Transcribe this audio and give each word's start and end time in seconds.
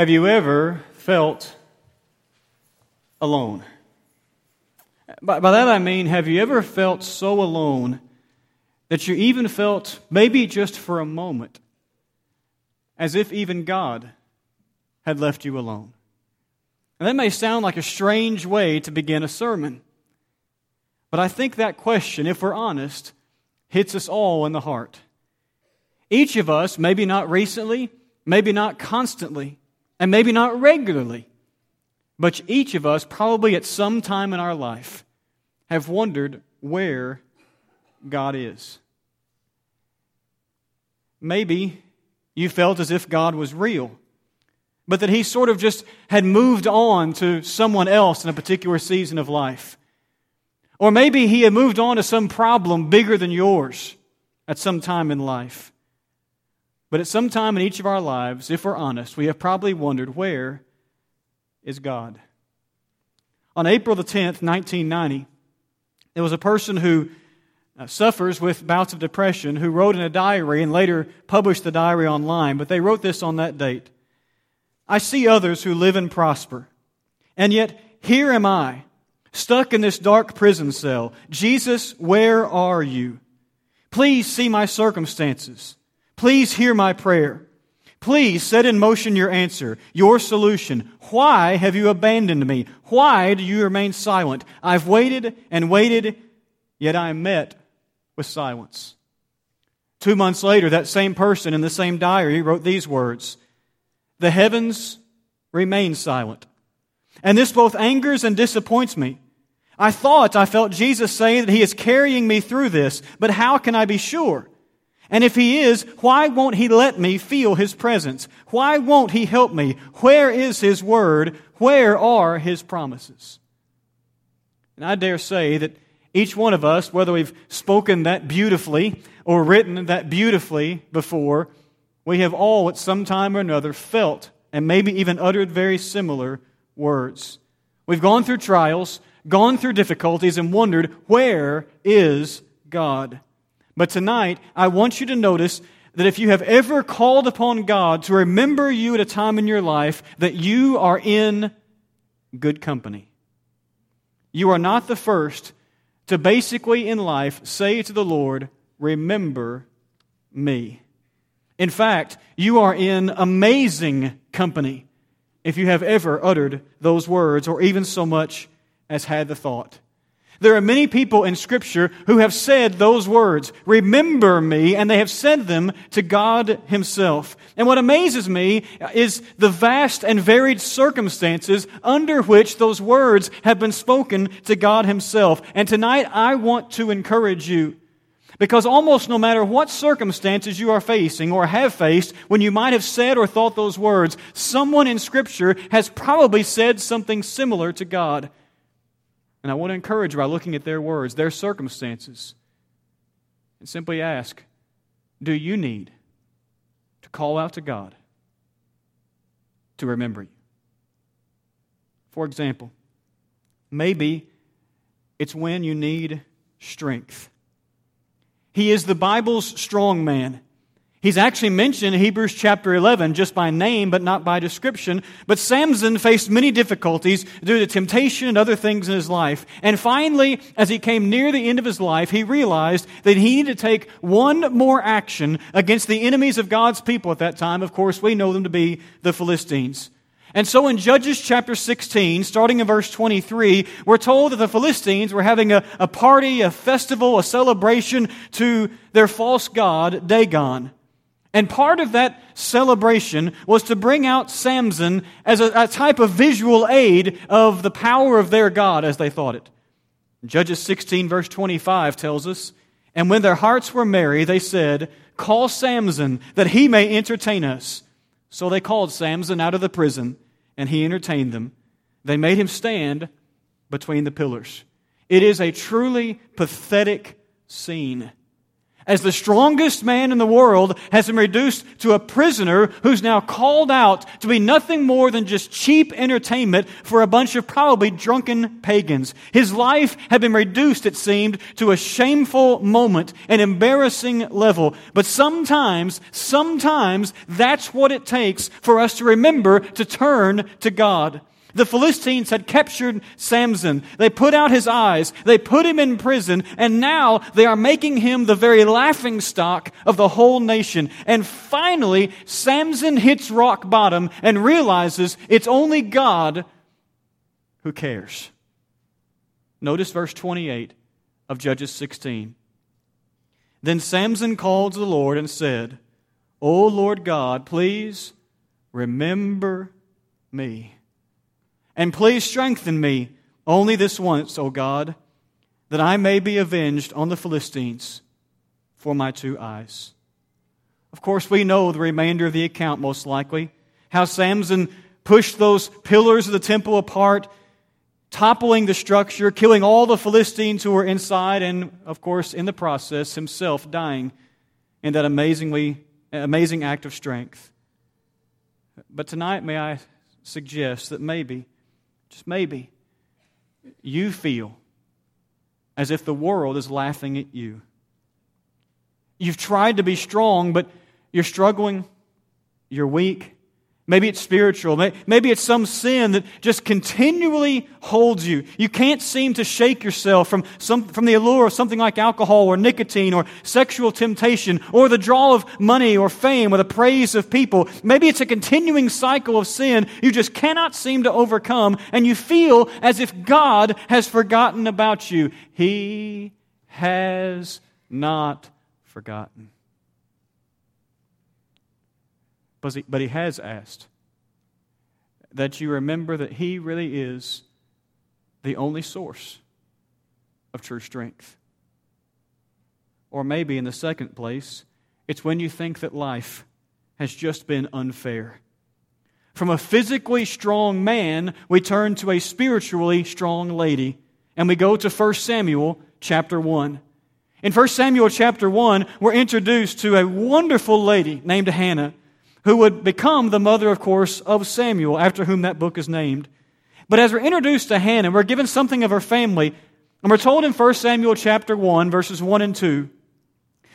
Have 0.00 0.08
you 0.08 0.26
ever 0.26 0.80
felt 0.92 1.54
alone? 3.20 3.62
By, 5.20 5.40
by, 5.40 5.50
that 5.50 5.68
I 5.68 5.78
mean, 5.78 6.06
have 6.06 6.26
you 6.26 6.40
ever 6.40 6.62
felt 6.62 7.02
so 7.02 7.42
alone 7.42 8.00
that 8.88 9.06
you 9.06 9.14
even 9.14 9.46
felt, 9.46 10.00
maybe 10.08 10.46
just 10.46 10.78
for 10.78 11.00
a 11.00 11.04
moment, 11.04 11.60
as 12.98 13.14
if 13.14 13.30
even 13.30 13.66
God 13.66 14.08
had 15.02 15.20
left 15.20 15.44
you 15.44 15.58
alone? 15.58 15.92
And 16.98 17.06
that 17.06 17.14
may 17.14 17.28
sound 17.28 17.62
like 17.62 17.76
a 17.76 17.82
strange 17.82 18.46
way 18.46 18.80
to 18.80 18.90
begin 18.90 19.22
a 19.22 19.28
sermon. 19.28 19.82
But 21.10 21.20
I 21.20 21.28
think 21.28 21.56
that 21.56 21.76
question, 21.76 22.26
if 22.26 22.40
we're 22.40 22.54
honest, 22.54 23.12
hits 23.68 23.94
us 23.94 24.08
all 24.08 24.46
in 24.46 24.52
the 24.52 24.60
heart. 24.60 25.00
Each 26.08 26.36
of 26.36 26.48
us, 26.48 26.78
maybe 26.78 27.04
not 27.04 27.30
recently, 27.30 27.90
maybe 28.24 28.50
not 28.50 28.78
constantly, 28.78 29.58
and 30.00 30.10
maybe 30.10 30.32
not 30.32 30.58
regularly, 30.58 31.28
but 32.18 32.40
each 32.48 32.74
of 32.74 32.86
us, 32.86 33.04
probably 33.04 33.54
at 33.54 33.66
some 33.66 34.00
time 34.00 34.32
in 34.32 34.40
our 34.40 34.54
life, 34.54 35.04
have 35.68 35.88
wondered 35.88 36.40
where 36.60 37.20
God 38.08 38.34
is. 38.34 38.78
Maybe 41.20 41.82
you 42.34 42.48
felt 42.48 42.80
as 42.80 42.90
if 42.90 43.10
God 43.10 43.34
was 43.34 43.52
real, 43.52 43.90
but 44.88 45.00
that 45.00 45.10
He 45.10 45.22
sort 45.22 45.50
of 45.50 45.58
just 45.58 45.84
had 46.08 46.24
moved 46.24 46.66
on 46.66 47.12
to 47.14 47.42
someone 47.42 47.86
else 47.86 48.24
in 48.24 48.30
a 48.30 48.34
particular 48.34 48.78
season 48.78 49.18
of 49.18 49.28
life. 49.28 49.76
Or 50.78 50.90
maybe 50.90 51.26
He 51.26 51.42
had 51.42 51.52
moved 51.52 51.78
on 51.78 51.96
to 51.96 52.02
some 52.02 52.28
problem 52.28 52.88
bigger 52.88 53.18
than 53.18 53.30
yours 53.30 53.96
at 54.48 54.56
some 54.56 54.80
time 54.80 55.10
in 55.10 55.18
life. 55.18 55.72
But 56.90 57.00
at 57.00 57.06
some 57.06 57.30
time 57.30 57.56
in 57.56 57.62
each 57.62 57.78
of 57.78 57.86
our 57.86 58.00
lives, 58.00 58.50
if 58.50 58.64
we're 58.64 58.76
honest, 58.76 59.16
we 59.16 59.26
have 59.26 59.38
probably 59.38 59.72
wondered 59.72 60.16
where 60.16 60.62
is 61.62 61.78
God? 61.78 62.20
On 63.54 63.66
April 63.66 63.94
the 63.94 64.04
10th, 64.04 64.42
1990, 64.42 65.26
there 66.14 66.22
was 66.22 66.32
a 66.32 66.38
person 66.38 66.76
who 66.76 67.08
uh, 67.78 67.86
suffers 67.86 68.40
with 68.40 68.66
bouts 68.66 68.92
of 68.92 68.98
depression 68.98 69.56
who 69.56 69.70
wrote 69.70 69.94
in 69.94 70.02
a 70.02 70.10
diary 70.10 70.62
and 70.62 70.72
later 70.72 71.06
published 71.28 71.62
the 71.62 71.70
diary 71.70 72.06
online, 72.06 72.56
but 72.56 72.68
they 72.68 72.80
wrote 72.80 73.02
this 73.02 73.22
on 73.22 73.36
that 73.36 73.56
date. 73.56 73.88
I 74.88 74.98
see 74.98 75.28
others 75.28 75.62
who 75.62 75.74
live 75.74 75.94
and 75.94 76.10
prosper, 76.10 76.68
and 77.36 77.52
yet 77.52 77.80
here 78.00 78.32
am 78.32 78.44
I, 78.44 78.82
stuck 79.32 79.72
in 79.72 79.80
this 79.80 79.98
dark 79.98 80.34
prison 80.34 80.72
cell. 80.72 81.12
Jesus, 81.30 81.92
where 81.98 82.46
are 82.46 82.82
you? 82.82 83.20
Please 83.90 84.26
see 84.26 84.48
my 84.48 84.66
circumstances. 84.66 85.76
Please 86.20 86.52
hear 86.52 86.74
my 86.74 86.92
prayer. 86.92 87.46
Please 87.98 88.42
set 88.42 88.66
in 88.66 88.78
motion 88.78 89.16
your 89.16 89.30
answer, 89.30 89.78
your 89.94 90.18
solution. 90.18 90.92
Why 91.08 91.56
have 91.56 91.74
you 91.74 91.88
abandoned 91.88 92.46
me? 92.46 92.66
Why 92.90 93.32
do 93.32 93.42
you 93.42 93.62
remain 93.62 93.94
silent? 93.94 94.44
I've 94.62 94.86
waited 94.86 95.34
and 95.50 95.70
waited, 95.70 96.16
yet 96.78 96.94
I 96.94 97.08
am 97.08 97.22
met 97.22 97.54
with 98.16 98.26
silence. 98.26 98.96
Two 99.98 100.14
months 100.14 100.42
later, 100.42 100.68
that 100.68 100.86
same 100.86 101.14
person 101.14 101.54
in 101.54 101.62
the 101.62 101.70
same 101.70 101.96
diary 101.96 102.42
wrote 102.42 102.64
these 102.64 102.86
words 102.86 103.38
The 104.18 104.30
heavens 104.30 104.98
remain 105.52 105.94
silent. 105.94 106.44
And 107.22 107.38
this 107.38 107.50
both 107.50 107.74
angers 107.74 108.24
and 108.24 108.36
disappoints 108.36 108.94
me. 108.94 109.18
I 109.78 109.90
thought 109.90 110.36
I 110.36 110.44
felt 110.44 110.70
Jesus 110.70 111.12
saying 111.12 111.46
that 111.46 111.52
He 111.52 111.62
is 111.62 111.72
carrying 111.72 112.28
me 112.28 112.40
through 112.40 112.68
this, 112.68 113.00
but 113.18 113.30
how 113.30 113.56
can 113.56 113.74
I 113.74 113.86
be 113.86 113.96
sure? 113.96 114.50
And 115.10 115.24
if 115.24 115.34
he 115.34 115.60
is, 115.60 115.82
why 115.98 116.28
won't 116.28 116.54
he 116.54 116.68
let 116.68 116.98
me 116.98 117.18
feel 117.18 117.56
his 117.56 117.74
presence? 117.74 118.28
Why 118.48 118.78
won't 118.78 119.10
he 119.10 119.24
help 119.24 119.52
me? 119.52 119.76
Where 119.94 120.30
is 120.30 120.60
his 120.60 120.84
word? 120.84 121.36
Where 121.54 121.98
are 121.98 122.38
his 122.38 122.62
promises? 122.62 123.40
And 124.76 124.84
I 124.84 124.94
dare 124.94 125.18
say 125.18 125.58
that 125.58 125.76
each 126.14 126.36
one 126.36 126.54
of 126.54 126.64
us, 126.64 126.92
whether 126.92 127.12
we've 127.12 127.36
spoken 127.48 128.04
that 128.04 128.28
beautifully 128.28 129.02
or 129.24 129.42
written 129.42 129.86
that 129.86 130.08
beautifully 130.08 130.84
before, 130.92 131.48
we 132.04 132.20
have 132.20 132.32
all 132.32 132.68
at 132.68 132.78
some 132.78 133.04
time 133.04 133.36
or 133.36 133.40
another 133.40 133.72
felt 133.72 134.30
and 134.52 134.66
maybe 134.66 134.92
even 135.00 135.18
uttered 135.18 135.50
very 135.50 135.78
similar 135.78 136.40
words. 136.76 137.38
We've 137.86 138.00
gone 138.00 138.24
through 138.24 138.38
trials, 138.38 139.00
gone 139.28 139.58
through 139.58 139.74
difficulties, 139.74 140.38
and 140.38 140.52
wondered, 140.52 140.94
where 141.06 141.66
is 141.84 142.42
God? 142.68 143.20
But 143.80 143.88
tonight, 143.88 144.40
I 144.54 144.68
want 144.68 145.00
you 145.00 145.06
to 145.06 145.16
notice 145.16 145.62
that 145.94 146.06
if 146.06 146.18
you 146.18 146.28
have 146.28 146.42
ever 146.42 146.82
called 146.82 147.26
upon 147.26 147.62
God 147.62 148.02
to 148.02 148.14
remember 148.14 148.70
you 148.70 148.92
at 148.92 149.00
a 149.00 149.06
time 149.06 149.38
in 149.38 149.46
your 149.46 149.62
life, 149.62 150.02
that 150.18 150.34
you 150.34 150.76
are 150.76 151.00
in 151.02 151.50
good 152.38 152.60
company. 152.60 153.10
You 154.32 154.50
are 154.50 154.58
not 154.58 154.86
the 154.86 154.96
first 154.96 155.54
to 156.08 156.18
basically 156.18 156.90
in 156.90 156.98
life 156.98 157.40
say 157.46 157.80
to 157.80 157.94
the 157.94 158.04
Lord, 158.04 158.50
Remember 158.78 159.64
me. 160.30 160.82
In 161.56 161.70
fact, 161.70 162.18
you 162.36 162.60
are 162.60 162.74
in 162.74 163.08
amazing 163.08 164.20
company 164.30 164.88
if 165.42 165.56
you 165.56 165.68
have 165.68 165.82
ever 165.82 166.22
uttered 166.22 166.60
those 166.82 167.08
words 167.08 167.48
or 167.48 167.62
even 167.62 167.86
so 167.86 168.04
much 168.04 168.46
as 168.90 169.06
had 169.06 169.26
the 169.26 169.34
thought. 169.34 169.78
There 170.40 170.56
are 170.56 170.62
many 170.62 170.86
people 170.86 171.24
in 171.24 171.36
Scripture 171.36 171.90
who 172.06 172.16
have 172.18 172.32
said 172.32 172.74
those 172.74 173.06
words, 173.06 173.52
remember 173.66 174.40
me, 174.40 174.74
and 174.74 174.88
they 174.88 174.96
have 174.96 175.10
said 175.10 175.46
them 175.46 175.72
to 175.90 176.00
God 176.00 176.60
Himself. 176.66 177.36
And 177.58 177.66
what 177.66 177.76
amazes 177.76 178.26
me 178.26 178.64
is 178.94 179.22
the 179.36 179.50
vast 179.50 180.02
and 180.02 180.18
varied 180.18 180.62
circumstances 180.62 181.66
under 181.82 182.22
which 182.22 182.56
those 182.56 182.80
words 182.80 183.30
have 183.44 183.58
been 183.58 183.72
spoken 183.72 184.28
to 184.46 184.56
God 184.56 184.86
Himself. 184.86 185.42
And 185.54 185.68
tonight 185.68 186.06
I 186.10 186.36
want 186.36 186.70
to 186.72 186.90
encourage 186.90 187.46
you. 187.46 187.76
Because 188.38 188.64
almost 188.64 189.10
no 189.10 189.18
matter 189.18 189.44
what 189.44 189.68
circumstances 189.68 190.58
you 190.58 190.70
are 190.70 190.80
facing 190.80 191.30
or 191.30 191.44
have 191.44 191.74
faced, 191.74 192.16
when 192.28 192.40
you 192.40 192.50
might 192.50 192.72
have 192.72 192.84
said 192.84 193.18
or 193.18 193.26
thought 193.26 193.56
those 193.56 193.78
words, 193.78 194.16
someone 194.32 194.86
in 194.86 194.98
Scripture 194.98 195.54
has 195.70 195.90
probably 195.90 196.42
said 196.42 196.80
something 196.80 197.22
similar 197.22 197.74
to 197.74 197.84
God. 197.84 198.30
And 199.42 199.50
I 199.50 199.54
want 199.54 199.70
to 199.70 199.74
encourage 199.74 200.16
by 200.16 200.24
looking 200.26 200.54
at 200.54 200.64
their 200.64 200.80
words, 200.80 201.14
their 201.14 201.30
circumstances, 201.30 202.34
and 203.58 203.68
simply 203.68 204.02
ask 204.02 204.42
Do 205.22 205.32
you 205.32 205.56
need 205.56 205.92
to 207.02 207.08
call 207.08 207.38
out 207.38 207.54
to 207.54 207.60
God 207.60 207.94
to 209.78 209.86
remember 209.86 210.22
you? 210.22 210.28
For 212.10 212.24
example, 212.24 212.70
maybe 213.70 214.28
it's 215.18 215.34
when 215.34 215.64
you 215.64 215.74
need 215.74 216.22
strength. 216.58 217.30
He 218.52 218.72
is 218.72 218.84
the 218.84 218.94
Bible's 218.94 219.46
strong 219.60 220.04
man. 220.04 220.40
He's 221.02 221.16
actually 221.16 221.48
mentioned 221.48 221.94
in 221.94 222.00
Hebrews 222.00 222.34
chapter 222.34 222.74
11 222.74 223.14
just 223.14 223.34
by 223.34 223.48
name, 223.48 223.90
but 223.90 224.02
not 224.02 224.22
by 224.22 224.38
description. 224.38 225.02
But 225.26 225.38
Samson 225.38 225.96
faced 225.96 226.28
many 226.28 226.50
difficulties 226.50 227.24
due 227.42 227.58
to 227.58 227.66
temptation 227.66 228.28
and 228.28 228.36
other 228.36 228.54
things 228.54 228.86
in 228.86 228.94
his 228.94 229.08
life. 229.08 229.46
And 229.62 229.80
finally, 229.80 230.42
as 230.58 230.68
he 230.68 230.78
came 230.78 231.08
near 231.08 231.32
the 231.32 231.48
end 231.48 231.58
of 231.58 231.64
his 231.64 231.80
life, 231.80 232.10
he 232.10 232.22
realized 232.22 232.86
that 233.04 233.16
he 233.16 233.36
needed 233.36 233.56
to 233.56 233.62
take 233.62 233.90
one 234.02 234.40
more 234.52 234.82
action 234.82 235.38
against 235.54 235.86
the 235.86 236.02
enemies 236.02 236.36
of 236.36 236.50
God's 236.50 236.82
people 236.82 237.10
at 237.12 237.18
that 237.20 237.38
time. 237.38 237.62
Of 237.62 237.72
course, 237.72 238.02
we 238.02 238.14
know 238.14 238.34
them 238.34 238.44
to 238.44 238.50
be 238.50 238.82
the 239.00 239.14
Philistines. 239.14 239.90
And 240.34 240.46
so 240.46 240.68
in 240.68 240.76
Judges 240.76 241.18
chapter 241.18 241.54
16, 241.54 242.24
starting 242.24 242.60
in 242.60 242.66
verse 242.66 242.90
23, 242.90 243.66
we're 243.86 243.96
told 243.96 244.32
that 244.32 244.36
the 244.36 244.48
Philistines 244.48 245.14
were 245.14 245.22
having 245.22 245.50
a, 245.50 245.64
a 245.78 245.88
party, 245.88 246.42
a 246.42 246.50
festival, 246.50 247.18
a 247.18 247.22
celebration 247.22 248.10
to 248.32 248.68
their 248.92 249.08
false 249.08 249.48
god, 249.48 250.06
Dagon. 250.06 250.72
And 251.32 251.48
part 251.48 251.78
of 251.78 251.92
that 251.92 252.20
celebration 252.34 253.34
was 253.46 253.62
to 253.64 253.76
bring 253.76 254.04
out 254.04 254.30
Samson 254.30 255.04
as 255.24 255.40
a, 255.40 255.52
a, 255.54 255.68
type 255.68 256.00
of 256.00 256.10
visual 256.10 256.66
aid 256.68 257.18
of 257.28 257.62
the 257.62 257.70
power 257.70 258.18
of 258.18 258.30
their 258.30 258.50
God, 258.50 258.84
as 258.84 258.96
they 258.96 259.10
thought 259.10 259.36
it. 259.36 259.48
Judges 260.24 260.58
16, 260.58 261.08
verse 261.08 261.28
25 261.28 261.96
tells 261.96 262.26
us, 262.26 262.52
And 262.94 263.08
when 263.08 263.22
their 263.22 263.36
hearts 263.36 263.72
were 263.72 263.84
merry, 263.84 264.24
they 264.24 264.40
said, 264.40 264.90
Call 265.16 265.48
Samson, 265.48 266.20
that 266.34 266.48
he 266.48 266.66
may 266.66 266.96
entertain 266.96 267.44
us. 267.44 267.84
So 268.28 268.48
they 268.48 268.60
called 268.60 268.92
Samson 268.92 269.40
out 269.40 269.54
of 269.54 269.60
the 269.60 269.68
prison, 269.68 270.16
and 270.56 270.68
he 270.68 270.84
entertained 270.84 271.32
them. 271.32 271.52
They 272.04 272.16
made 272.16 272.38
him 272.38 272.48
stand 272.48 273.08
between 273.70 274.04
the 274.04 274.10
pillars. 274.10 274.64
It 275.08 275.22
is 275.22 275.40
a 275.40 275.52
truly 275.52 276.20
pathetic 276.36 277.18
scene. 277.46 278.12
As 278.86 279.02
the 279.02 279.12
strongest 279.12 279.84
man 279.84 280.12
in 280.12 280.18
the 280.18 280.26
world, 280.26 280.78
has 280.92 281.06
been 281.06 281.16
reduced 281.16 281.64
to 281.78 281.92
a 281.92 281.98
prisoner 281.98 282.66
who's 282.82 283.02
now 283.02 283.20
called 283.20 283.70
out 283.70 284.04
to 284.20 284.28
be 284.28 284.38
nothing 284.38 284.82
more 284.84 285.10
than 285.10 285.26
just 285.26 285.50
cheap 285.50 285.92
entertainment 285.94 286.68
for 286.82 287.02
a 287.02 287.06
bunch 287.06 287.36
of 287.36 287.46
probably 287.46 287.90
drunken 287.90 288.60
pagans. 288.60 289.14
His 289.32 289.52
life 289.52 289.96
had 290.10 290.20
been 290.20 290.32
reduced, 290.32 290.86
it 290.86 290.96
seemed, 290.96 291.38
to 291.56 291.70
a 291.70 291.76
shameful 291.76 292.60
moment, 292.60 293.12
an 293.28 293.40
embarrassing 293.40 294.28
level. 294.28 294.74
But 294.94 295.06
sometimes, 295.06 296.00
sometimes 296.10 297.12
that's 297.28 297.72
what 297.72 297.92
it 297.92 298.06
takes 298.06 298.48
for 298.60 298.78
us 298.78 298.98
to 298.98 299.04
remember 299.04 299.60
to 299.60 299.84
turn 299.84 300.48
to 300.60 300.70
God. 300.70 301.20
The 301.54 301.66
Philistines 301.66 302.30
had 302.30 302.46
captured 302.46 303.02
Samson. 303.16 303.82
They 303.98 304.10
put 304.10 304.34
out 304.34 304.50
his 304.50 304.66
eyes. 304.66 305.12
They 305.24 305.38
put 305.38 305.66
him 305.66 305.78
in 305.78 305.98
prison. 305.98 306.44
And 306.56 306.80
now 306.80 307.18
they 307.34 307.46
are 307.46 307.56
making 307.56 307.98
him 307.98 308.26
the 308.26 308.34
very 308.34 308.64
laughing 308.64 309.20
stock 309.20 309.72
of 309.86 309.96
the 309.96 310.08
whole 310.08 310.40
nation. 310.40 310.90
And 311.06 311.26
finally, 311.26 312.12
Samson 312.24 312.96
hits 312.96 313.30
rock 313.30 313.68
bottom 313.68 314.10
and 314.22 314.44
realizes 314.44 315.16
it's 315.28 315.48
only 315.48 315.82
God 315.82 316.44
who 317.62 317.72
cares. 317.72 318.30
Notice 319.60 319.92
verse 319.92 320.14
28 320.14 320.72
of 321.28 321.38
Judges 321.38 321.70
16. 321.70 322.34
Then 323.62 323.80
Samson 323.80 324.36
called 324.36 324.72
to 324.72 324.78
the 324.78 324.86
Lord 324.86 325.18
and 325.18 325.28
said, 325.28 325.78
O 326.40 326.66
Lord 326.66 327.04
God, 327.04 327.44
please 327.44 328.14
remember 328.72 329.72
me. 330.32 330.76
And 331.80 331.94
please 331.94 332.24
strengthen 332.24 332.78
me 332.78 333.08
only 333.46 333.74
this 333.74 333.98
once, 333.98 334.38
O 334.38 334.50
God, 334.50 334.96
that 335.70 335.80
I 335.80 335.96
may 335.96 336.20
be 336.20 336.36
avenged 336.36 336.92
on 336.92 337.08
the 337.08 337.16
Philistines 337.16 338.02
for 338.76 338.94
my 338.94 339.12
two 339.12 339.38
eyes. 339.38 339.94
Of 340.92 341.00
course, 341.00 341.30
we 341.30 341.42
know 341.42 341.72
the 341.72 341.78
remainder 341.78 342.26
of 342.26 342.34
the 342.34 342.44
account 342.44 342.82
most 342.82 343.06
likely. 343.06 343.50
How 343.88 344.04
Samson 344.04 344.68
pushed 345.04 345.38
those 345.38 345.70
pillars 345.70 346.26
of 346.26 346.34
the 346.34 346.38
temple 346.38 346.76
apart, 346.76 347.28
toppling 348.10 348.66
the 348.66 348.74
structure, 348.74 349.30
killing 349.30 349.62
all 349.62 349.86
the 349.86 349.96
Philistines 349.96 350.62
who 350.62 350.72
were 350.72 350.84
inside, 350.84 351.40
and 351.40 351.74
of 351.86 352.02
course, 352.02 352.34
in 352.34 352.44
the 352.44 352.52
process, 352.52 353.14
himself 353.14 353.70
dying 353.70 354.12
in 354.82 354.92
that 354.92 355.06
amazingly, 355.06 355.82
amazing 356.12 356.62
act 356.62 356.84
of 356.84 356.92
strength. 356.92 357.50
But 358.90 359.06
tonight, 359.06 359.44
may 359.44 359.56
I 359.56 359.78
suggest 360.22 360.90
that 360.90 361.00
maybe 361.00 361.46
just 362.10 362.26
maybe, 362.26 362.70
you 363.82 364.12
feel 364.12 364.56
as 365.76 365.90
if 365.90 366.04
the 366.04 366.14
world 366.14 366.56
is 366.56 366.70
laughing 366.70 367.16
at 367.16 367.34
you. 367.34 367.62
You've 369.18 369.36
tried 369.36 369.78
to 369.78 369.82
be 369.82 369.96
strong, 369.96 370.52
but 370.52 370.68
you're 371.12 371.24
struggling, 371.24 371.84
you're 372.68 372.86
weak, 372.86 373.36
Maybe 373.90 374.08
it's 374.08 374.20
spiritual. 374.20 374.76
Maybe 375.08 375.32
it's 375.32 375.42
some 375.42 375.66
sin 375.66 376.12
that 376.12 376.24
just 376.40 376.64
continually 376.64 377.68
holds 377.80 378.24
you. 378.24 378.44
You 378.56 378.68
can't 378.68 379.02
seem 379.02 379.34
to 379.34 379.42
shake 379.42 379.82
yourself 379.82 380.28
from, 380.28 380.44
some, 380.58 380.84
from 380.84 381.06
the 381.06 381.14
allure 381.14 381.48
of 381.48 381.52
something 381.52 381.80
like 381.80 381.98
alcohol 381.98 382.46
or 382.46 382.56
nicotine 382.56 383.12
or 383.12 383.24
sexual 383.42 383.90
temptation 383.90 384.60
or 384.72 384.88
the 384.88 384.96
draw 384.96 385.34
of 385.34 385.44
money 385.58 385.96
or 385.96 386.08
fame 386.08 386.54
or 386.54 386.56
the 386.56 386.64
praise 386.64 387.16
of 387.16 387.30
people. 387.30 387.68
Maybe 387.82 388.06
it's 388.06 388.20
a 388.20 388.26
continuing 388.26 388.90
cycle 388.90 389.36
of 389.36 389.48
sin 389.48 389.88
you 390.00 390.12
just 390.12 390.34
cannot 390.34 390.76
seem 390.76 391.02
to 391.02 391.12
overcome 391.12 391.76
and 391.90 392.06
you 392.06 392.14
feel 392.14 392.70
as 392.82 393.00
if 393.00 393.24
God 393.24 393.74
has 393.88 394.06
forgotten 394.06 394.68
about 394.68 395.10
you. 395.10 395.32
He 395.52 396.30
has 396.66 397.60
not 397.90 398.50
forgotten. 398.84 399.50
But 402.60 402.74
he, 402.74 402.84
but 402.88 403.00
he 403.00 403.08
has 403.08 403.38
asked 403.38 403.86
that 405.32 405.60
you 405.60 405.70
remember 405.70 406.16
that 406.16 406.34
he 406.34 406.58
really 406.58 407.00
is 407.00 407.42
the 408.42 408.56
only 408.56 408.82
source 408.82 409.38
of 410.52 410.60
true 410.60 410.80
strength. 410.80 411.36
Or 413.10 413.24
maybe 413.24 413.58
in 413.58 413.64
the 413.64 413.72
second 413.72 414.14
place, 414.14 414.64
it's 415.08 415.24
when 415.24 415.40
you 415.40 415.48
think 415.48 415.80
that 415.80 415.94
life 415.94 416.44
has 416.98 417.14
just 417.14 417.46
been 417.46 417.68
unfair. 417.72 418.40
From 419.34 419.50
a 419.50 419.58
physically 419.58 420.24
strong 420.24 420.84
man, 420.84 421.34
we 421.48 421.60
turn 421.60 421.94
to 421.96 422.10
a 422.10 422.18
spiritually 422.18 423.04
strong 423.04 423.50
lady, 423.50 423.98
and 424.36 424.48
we 424.48 424.56
go 424.56 424.76
to 424.76 424.90
1 424.90 425.14
Samuel 425.14 425.80
chapter 426.00 426.40
1. 426.40 426.80
In 427.42 427.52
1 427.52 427.68
Samuel 427.68 428.10
chapter 428.10 428.50
1, 428.50 428.86
we're 429.00 429.14
introduced 429.14 429.78
to 429.80 429.96
a 429.96 430.06
wonderful 430.06 430.84
lady 430.84 431.22
named 431.24 431.48
Hannah 431.48 431.94
who 432.44 432.56
would 432.58 432.84
become 432.84 433.30
the 433.30 433.40
mother, 433.40 433.68
of 433.70 433.80
course, 433.80 434.20
of 434.22 434.46
Samuel, 434.46 434.98
after 434.98 435.24
whom 435.24 435.42
that 435.42 435.58
book 435.58 435.78
is 435.78 435.88
named. 435.88 436.28
But 436.88 436.98
as 436.98 437.12
we're 437.12 437.20
introduced 437.20 437.68
to 437.68 437.78
Hannah, 437.78 438.10
we're 438.10 438.22
given 438.22 438.46
something 438.46 438.82
of 438.82 438.90
her 438.90 439.00
family, 439.00 439.54
and 440.02 440.10
we're 440.10 440.16
told 440.16 440.44
in 440.44 440.52
1 440.52 440.74
Samuel 440.74 441.14
chapter 441.14 441.56
1, 441.56 441.90
verses 441.90 442.22
1 442.22 442.42
and 442.42 442.56
2, 442.56 442.88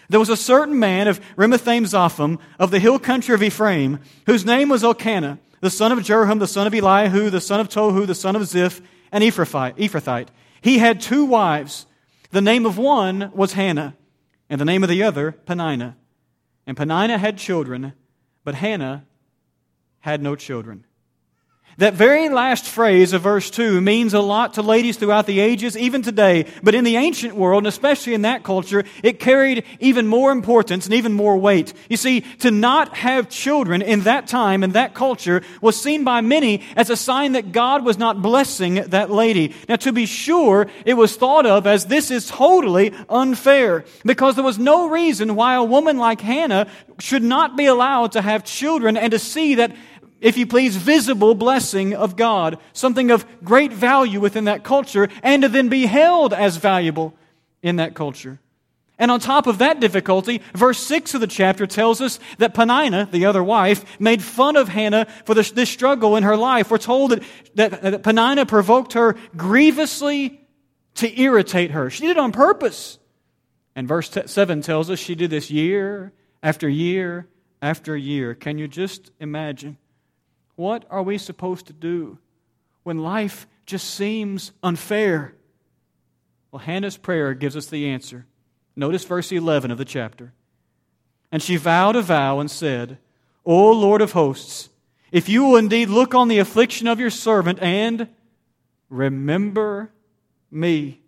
there 0.09 0.19
was 0.19 0.29
a 0.29 0.37
certain 0.37 0.77
man 0.77 1.07
of 1.07 1.19
Ramathaim 1.35 1.83
Zophim 1.83 2.39
of 2.59 2.71
the 2.71 2.79
hill 2.79 2.99
country 2.99 3.33
of 3.33 3.41
Ephraim, 3.41 3.99
whose 4.25 4.45
name 4.45 4.69
was 4.69 4.83
Elkanah, 4.83 5.39
the 5.61 5.69
son 5.69 5.91
of 5.91 5.99
Jeroham, 5.99 6.39
the 6.39 6.47
son 6.47 6.67
of 6.67 6.75
Elihu, 6.75 7.29
the 7.29 7.41
son 7.41 7.59
of 7.59 7.69
Tohu, 7.69 8.05
the 8.05 8.15
son 8.15 8.35
of 8.35 8.43
Zuph, 8.43 8.81
and 9.11 9.23
Ephrathite. 9.23 10.27
He 10.61 10.77
had 10.77 11.01
two 11.01 11.25
wives. 11.25 11.85
The 12.31 12.41
name 12.41 12.65
of 12.65 12.77
one 12.77 13.31
was 13.33 13.53
Hannah, 13.53 13.95
and 14.49 14.59
the 14.59 14.65
name 14.65 14.83
of 14.83 14.89
the 14.89 15.03
other, 15.03 15.31
Peninnah. 15.31 15.95
And 16.67 16.77
Peninnah 16.77 17.17
had 17.17 17.37
children, 17.37 17.93
but 18.45 18.55
Hannah 18.55 19.05
had 19.99 20.21
no 20.21 20.37
children. 20.37 20.85
That 21.77 21.93
very 21.93 22.29
last 22.29 22.69
phrase 22.69 23.11
of 23.11 23.23
verse 23.23 23.49
2 23.49 23.81
means 23.81 24.13
a 24.13 24.21
lot 24.21 24.53
to 24.53 24.61
ladies 24.61 24.95
throughout 24.95 25.25
the 25.25 25.41
ages, 25.41 25.75
even 25.75 26.01
today. 26.01 26.45
But 26.63 26.73
in 26.73 26.85
the 26.85 26.95
ancient 26.95 27.35
world, 27.35 27.63
and 27.63 27.67
especially 27.67 28.13
in 28.13 28.21
that 28.21 28.43
culture, 28.43 28.85
it 29.03 29.19
carried 29.19 29.65
even 29.81 30.07
more 30.07 30.31
importance 30.31 30.85
and 30.85 30.93
even 30.93 31.11
more 31.11 31.35
weight. 31.35 31.73
You 31.89 31.97
see, 31.97 32.21
to 32.39 32.49
not 32.49 32.95
have 32.95 33.27
children 33.27 33.81
in 33.81 34.01
that 34.01 34.27
time, 34.27 34.63
in 34.63 34.71
that 34.71 34.93
culture, 34.93 35.41
was 35.59 35.77
seen 35.79 36.05
by 36.05 36.21
many 36.21 36.63
as 36.77 36.89
a 36.89 36.95
sign 36.95 37.33
that 37.33 37.51
God 37.51 37.83
was 37.83 37.97
not 37.97 38.21
blessing 38.21 38.75
that 38.75 39.11
lady. 39.11 39.53
Now, 39.67 39.75
to 39.75 39.91
be 39.91 40.05
sure, 40.05 40.67
it 40.85 40.93
was 40.93 41.17
thought 41.17 41.45
of 41.45 41.67
as 41.67 41.87
this 41.87 42.09
is 42.09 42.27
totally 42.27 42.93
unfair 43.09 43.83
because 44.05 44.35
there 44.35 44.45
was 44.45 44.57
no 44.57 44.87
reason 44.87 45.35
why 45.35 45.55
a 45.55 45.63
woman 45.63 45.97
like 45.97 46.21
Hannah 46.21 46.67
should 46.99 47.23
not 47.23 47.57
be 47.57 47.65
allowed 47.65 48.13
to 48.13 48.21
have 48.21 48.45
children 48.45 48.95
and 48.95 49.11
to 49.11 49.19
see 49.19 49.55
that 49.55 49.75
if 50.21 50.37
you 50.37 50.47
please, 50.47 50.75
visible 50.75 51.35
blessing 51.35 51.93
of 51.93 52.15
God, 52.15 52.57
something 52.73 53.11
of 53.11 53.25
great 53.43 53.71
value 53.71 54.19
within 54.19 54.45
that 54.45 54.63
culture, 54.63 55.09
and 55.21 55.43
to 55.43 55.49
then 55.49 55.69
be 55.69 55.85
held 55.85 56.33
as 56.33 56.57
valuable 56.57 57.13
in 57.61 57.77
that 57.77 57.95
culture. 57.95 58.39
And 58.97 59.11
on 59.11 59.19
top 59.19 59.45
of 59.45 59.57
that 59.57 59.81
difficulty, 59.81 60.41
verse 60.53 60.79
6 60.79 61.15
of 61.15 61.21
the 61.21 61.27
chapter 61.27 61.67
tells 61.67 61.99
us 61.99 62.17
that 62.37 62.53
Peninnah, 62.53 63.09
the 63.11 63.25
other 63.25 63.43
wife, 63.43 63.99
made 63.99 64.23
fun 64.23 64.55
of 64.55 64.69
Hannah 64.69 65.07
for 65.25 65.33
this, 65.33 65.51
this 65.51 65.69
struggle 65.69 66.15
in 66.15 66.23
her 66.23 66.37
life. 66.37 66.71
We're 66.71 66.77
told 66.77 67.11
that, 67.11 67.23
that, 67.55 67.81
that 67.81 68.03
Peninnah 68.03 68.45
provoked 68.45 68.93
her 68.93 69.17
grievously 69.35 70.39
to 70.95 71.21
irritate 71.21 71.71
her. 71.71 71.89
She 71.89 72.03
did 72.03 72.11
it 72.11 72.17
on 72.17 72.31
purpose. 72.31 72.97
And 73.75 73.85
verse 73.85 74.09
7 74.25 74.61
tells 74.61 74.89
us 74.89 74.99
she 74.99 75.15
did 75.15 75.29
this 75.29 75.51
year 75.51 76.13
after 76.41 76.69
year 76.69 77.27
after 77.61 77.97
year. 77.97 78.33
Can 78.33 78.57
you 78.57 78.69
just 78.69 79.11
imagine? 79.19 79.77
What 80.55 80.85
are 80.89 81.03
we 81.03 81.17
supposed 81.17 81.67
to 81.67 81.73
do 81.73 82.17
when 82.83 82.99
life 82.99 83.47
just 83.65 83.89
seems 83.93 84.51
unfair? 84.63 85.35
Well, 86.51 86.59
Hannah's 86.59 86.97
prayer 86.97 87.33
gives 87.33 87.57
us 87.57 87.67
the 87.67 87.89
answer. 87.89 88.25
Notice 88.75 89.03
verse 89.03 89.31
11 89.31 89.71
of 89.71 89.77
the 89.77 89.85
chapter. 89.85 90.33
And 91.31 91.41
she 91.41 91.57
vowed 91.57 91.95
a 91.95 92.01
vow 92.01 92.39
and 92.39 92.49
said, 92.49 92.97
O 93.45 93.71
Lord 93.71 94.01
of 94.01 94.13
hosts, 94.13 94.69
if 95.11 95.29
you 95.29 95.43
will 95.43 95.57
indeed 95.57 95.89
look 95.89 96.15
on 96.15 96.27
the 96.27 96.39
affliction 96.39 96.87
of 96.87 96.99
your 96.99 97.09
servant 97.09 97.59
and 97.61 98.09
remember 98.89 99.91
me, 100.51 101.01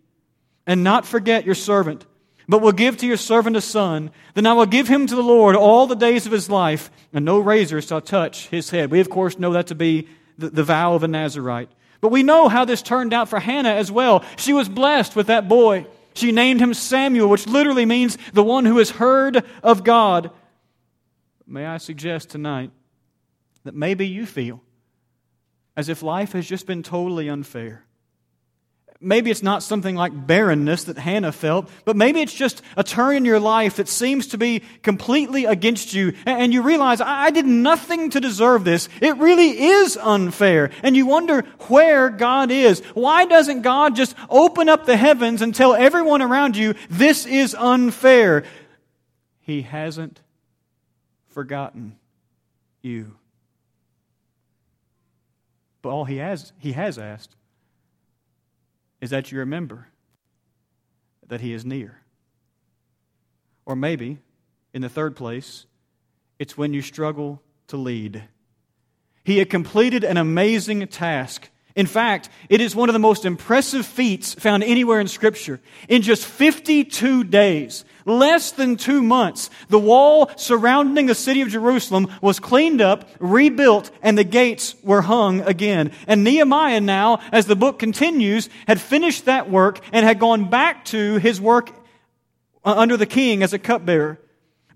and 0.66 0.84
not 0.84 1.06
forget 1.06 1.46
your 1.46 1.56
servant, 1.56 2.06
but 2.48 2.62
will 2.62 2.72
give 2.72 2.98
to 2.98 3.08
your 3.08 3.18
servant 3.18 3.56
a 3.56 3.62
son. 3.62 4.12
Then 4.34 4.46
I 4.46 4.54
will 4.54 4.66
give 4.66 4.88
him 4.88 5.08
to 5.08 5.16
the 5.16 5.22
Lord 5.22 5.56
all 5.56 5.88
the 5.88 5.96
days 5.96 6.25
of 6.25 6.32
his 6.32 6.50
life, 6.50 6.89
and 7.13 7.25
no 7.25 7.39
razor 7.39 7.82
shall 7.82 8.01
touch 8.01 8.48
his 8.48 8.70
head. 8.70 8.92
We, 8.92 9.00
of 9.00 9.10
course, 9.10 9.38
know 9.38 9.54
that 9.54 9.68
to 9.68 9.75
be 9.75 10.08
the, 10.38 10.50
the 10.50 10.63
vow 10.63 10.94
of 10.94 11.04
a 11.04 11.08
Nazarite. 11.08 11.70
But 12.00 12.12
we 12.12 12.24
know 12.24 12.48
how 12.48 12.63
this 12.63 12.82
turned 12.82 13.13
out 13.13 13.27
for 13.27 13.39
Hannah 13.39 13.70
as 13.70 13.92
well. 13.92 14.24
She 14.38 14.54
was 14.54 14.70
blessed 14.70 15.16
with 15.16 15.27
that 15.27 15.50
boy. 15.50 15.88
She 16.13 16.32
named 16.32 16.62
him 16.62 16.74
Samuel, 16.74 17.27
which 17.27 17.48
literally 17.48 17.86
means 17.86 18.18
the 18.34 18.44
one 18.44 18.66
who 18.66 18.77
has 18.77 18.92
heard 18.92 19.44
of 19.63 19.84
God. 19.84 20.32
May 21.46 21.66
I 21.66 21.77
suggest 21.77 22.30
tonight 22.30 22.72
that 23.63 23.75
maybe 23.75 24.08
you 24.08 24.25
feel 24.25 24.62
as 25.75 25.89
if 25.89 26.01
life 26.01 26.32
has 26.32 26.48
just 26.48 26.66
been 26.66 26.82
totally 26.82 27.30
unfair. 27.30 27.86
Maybe 29.00 29.30
it's 29.30 29.44
not 29.44 29.62
something 29.62 29.96
like 29.96 30.25
barrenness 30.25 30.86
that 30.86 30.98
Hannah 30.98 31.32
felt, 31.32 31.70
but 31.86 31.96
maybe 31.96 32.22
it's 32.22 32.34
just 32.34 32.63
a 32.75 32.84
turn 32.84 33.18
in 33.18 33.25
your 33.25 33.39
life 33.39 33.75
that 33.75 33.88
seems 33.88 34.27
to 34.27 34.39
be 34.39 34.63
completely 34.82 35.46
against 35.46 35.94
you. 35.94 36.13
And 36.25 36.51
you 36.51 36.63
realize, 36.63 37.00
I 37.00 37.30
did 37.30 37.46
nothing 37.46 38.10
to 38.12 38.20
deserve 38.20 38.63
this. 38.63 38.89
It 39.00 39.18
really 39.18 39.66
is 39.66 39.98
unfair. 39.98 40.72
And 40.82 40.96
you 40.96 41.06
wonder 41.06 41.42
where 41.68 42.10
God 42.10 42.50
is. 42.50 42.80
Why 42.96 43.25
doesn't 43.25 43.62
God 43.62 43.96
just 43.96 44.16
open 44.30 44.68
up 44.68 44.88
the 44.88 44.98
heavens 44.98 45.44
and 45.44 45.54
tell 45.54 45.75
everyone 45.75 46.24
around 46.24 46.58
you, 46.58 46.74
this 46.89 47.27
is 47.27 47.54
unfair? 47.54 48.46
He 49.42 49.62
hasn't 49.62 50.22
forgotten 51.27 51.98
you. 52.82 53.16
But 55.84 55.89
all 55.89 56.06
he 56.06 56.18
has, 56.18 56.51
he 56.58 56.72
has 56.72 56.98
asked 56.98 57.36
is 59.01 59.10
that 59.10 59.32
you 59.32 59.39
remember 59.39 59.88
that 61.27 61.42
He 61.42 61.54
is 61.54 61.66
near. 61.66 62.01
Or 63.66 63.75
maybe, 63.75 64.20
in 64.74 64.82
the 64.82 64.89
third 64.89 65.16
place, 65.16 65.66
it's 66.39 66.58
when 66.58 66.74
you 66.74 66.82
struggle 66.82 67.42
to 67.68 67.77
lead. 67.77 68.24
He 69.24 69.39
had 69.39 69.50
completed 69.50 70.04
an 70.04 70.18
amazing 70.18 70.88
task 70.88 71.50
in 71.77 71.86
fact, 71.86 72.29
it 72.50 72.60
is 72.60 72.75
one 72.75 72.89
of 72.89 72.93
the 72.93 73.00
most 73.00 73.24
impressive 73.24 73.86
feats 73.86 74.34
found 74.34 74.63
anywhere 74.63 75.00
in 75.00 75.07
Scripture. 75.07 75.60
In 75.88 76.01
just 76.01 76.25
52 76.25 77.24
days, 77.24 77.86
less 78.03 78.51
than 78.51 78.77
two 78.77 79.03
months, 79.03 79.51
the 79.69 79.77
wall 79.77 80.31
surrounding 80.38 81.05
the 81.05 81.13
city 81.13 81.41
of 81.41 81.50
Jerusalem 81.50 82.12
was 82.19 82.39
cleaned 82.39 82.81
up, 82.81 83.07
rebuilt, 83.19 83.91
and 84.01 84.17
the 84.17 84.24
gates 84.24 84.74
were 84.81 85.03
hung 85.03 85.41
again. 85.41 85.91
And 86.07 86.24
Nehemiah 86.24 86.81
now, 86.81 87.19
as 87.31 87.46
the 87.46 87.55
book 87.55 87.77
continues, 87.77 88.50
had 88.67 88.81
finished 88.81 89.25
that 89.25 89.48
work 89.48 89.79
and 89.91 90.03
had 90.03 90.17
gone 90.17 90.50
back 90.50 90.84
to 90.86 91.17
his 91.17 91.39
work 91.39 91.69
uh, 92.65 92.74
under 92.75 92.98
the 92.98 93.05
king 93.05 93.43
as 93.43 93.53
a 93.53 93.60
cupbearer. 93.60 94.19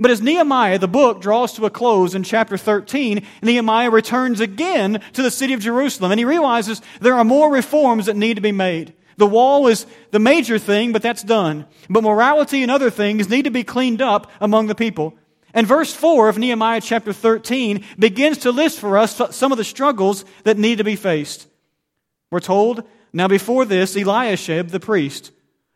But 0.01 0.09
as 0.09 0.19
Nehemiah, 0.19 0.79
the 0.79 0.87
book, 0.87 1.21
draws 1.21 1.53
to 1.53 1.67
a 1.67 1.69
close 1.69 2.15
in 2.15 2.23
chapter 2.23 2.57
13, 2.57 3.23
Nehemiah 3.43 3.91
returns 3.91 4.39
again 4.39 4.99
to 5.13 5.21
the 5.21 5.29
city 5.29 5.53
of 5.53 5.59
Jerusalem 5.59 6.11
and 6.11 6.17
he 6.17 6.25
realizes 6.25 6.81
there 6.99 7.13
are 7.13 7.23
more 7.23 7.53
reforms 7.53 8.07
that 8.07 8.15
need 8.15 8.33
to 8.33 8.41
be 8.41 8.51
made. 8.51 8.95
The 9.17 9.27
wall 9.27 9.67
is 9.67 9.85
the 10.09 10.17
major 10.17 10.57
thing, 10.57 10.91
but 10.91 11.03
that's 11.03 11.21
done. 11.21 11.67
But 11.87 12.01
morality 12.01 12.63
and 12.63 12.71
other 12.71 12.89
things 12.89 13.29
need 13.29 13.43
to 13.43 13.51
be 13.51 13.63
cleaned 13.63 14.01
up 14.01 14.31
among 14.41 14.65
the 14.65 14.73
people. 14.73 15.13
And 15.53 15.67
verse 15.67 15.93
4 15.93 16.29
of 16.29 16.39
Nehemiah 16.39 16.81
chapter 16.81 17.13
13 17.13 17.85
begins 17.99 18.39
to 18.39 18.51
list 18.51 18.79
for 18.79 18.97
us 18.97 19.21
some 19.35 19.51
of 19.51 19.59
the 19.59 19.63
struggles 19.63 20.25
that 20.45 20.57
need 20.57 20.79
to 20.79 20.83
be 20.83 20.95
faced. 20.95 21.47
We're 22.31 22.39
told, 22.39 22.85
now 23.13 23.27
before 23.27 23.65
this, 23.65 23.95
Eliashib, 23.95 24.69
the 24.69 24.79
priest, 24.79 25.31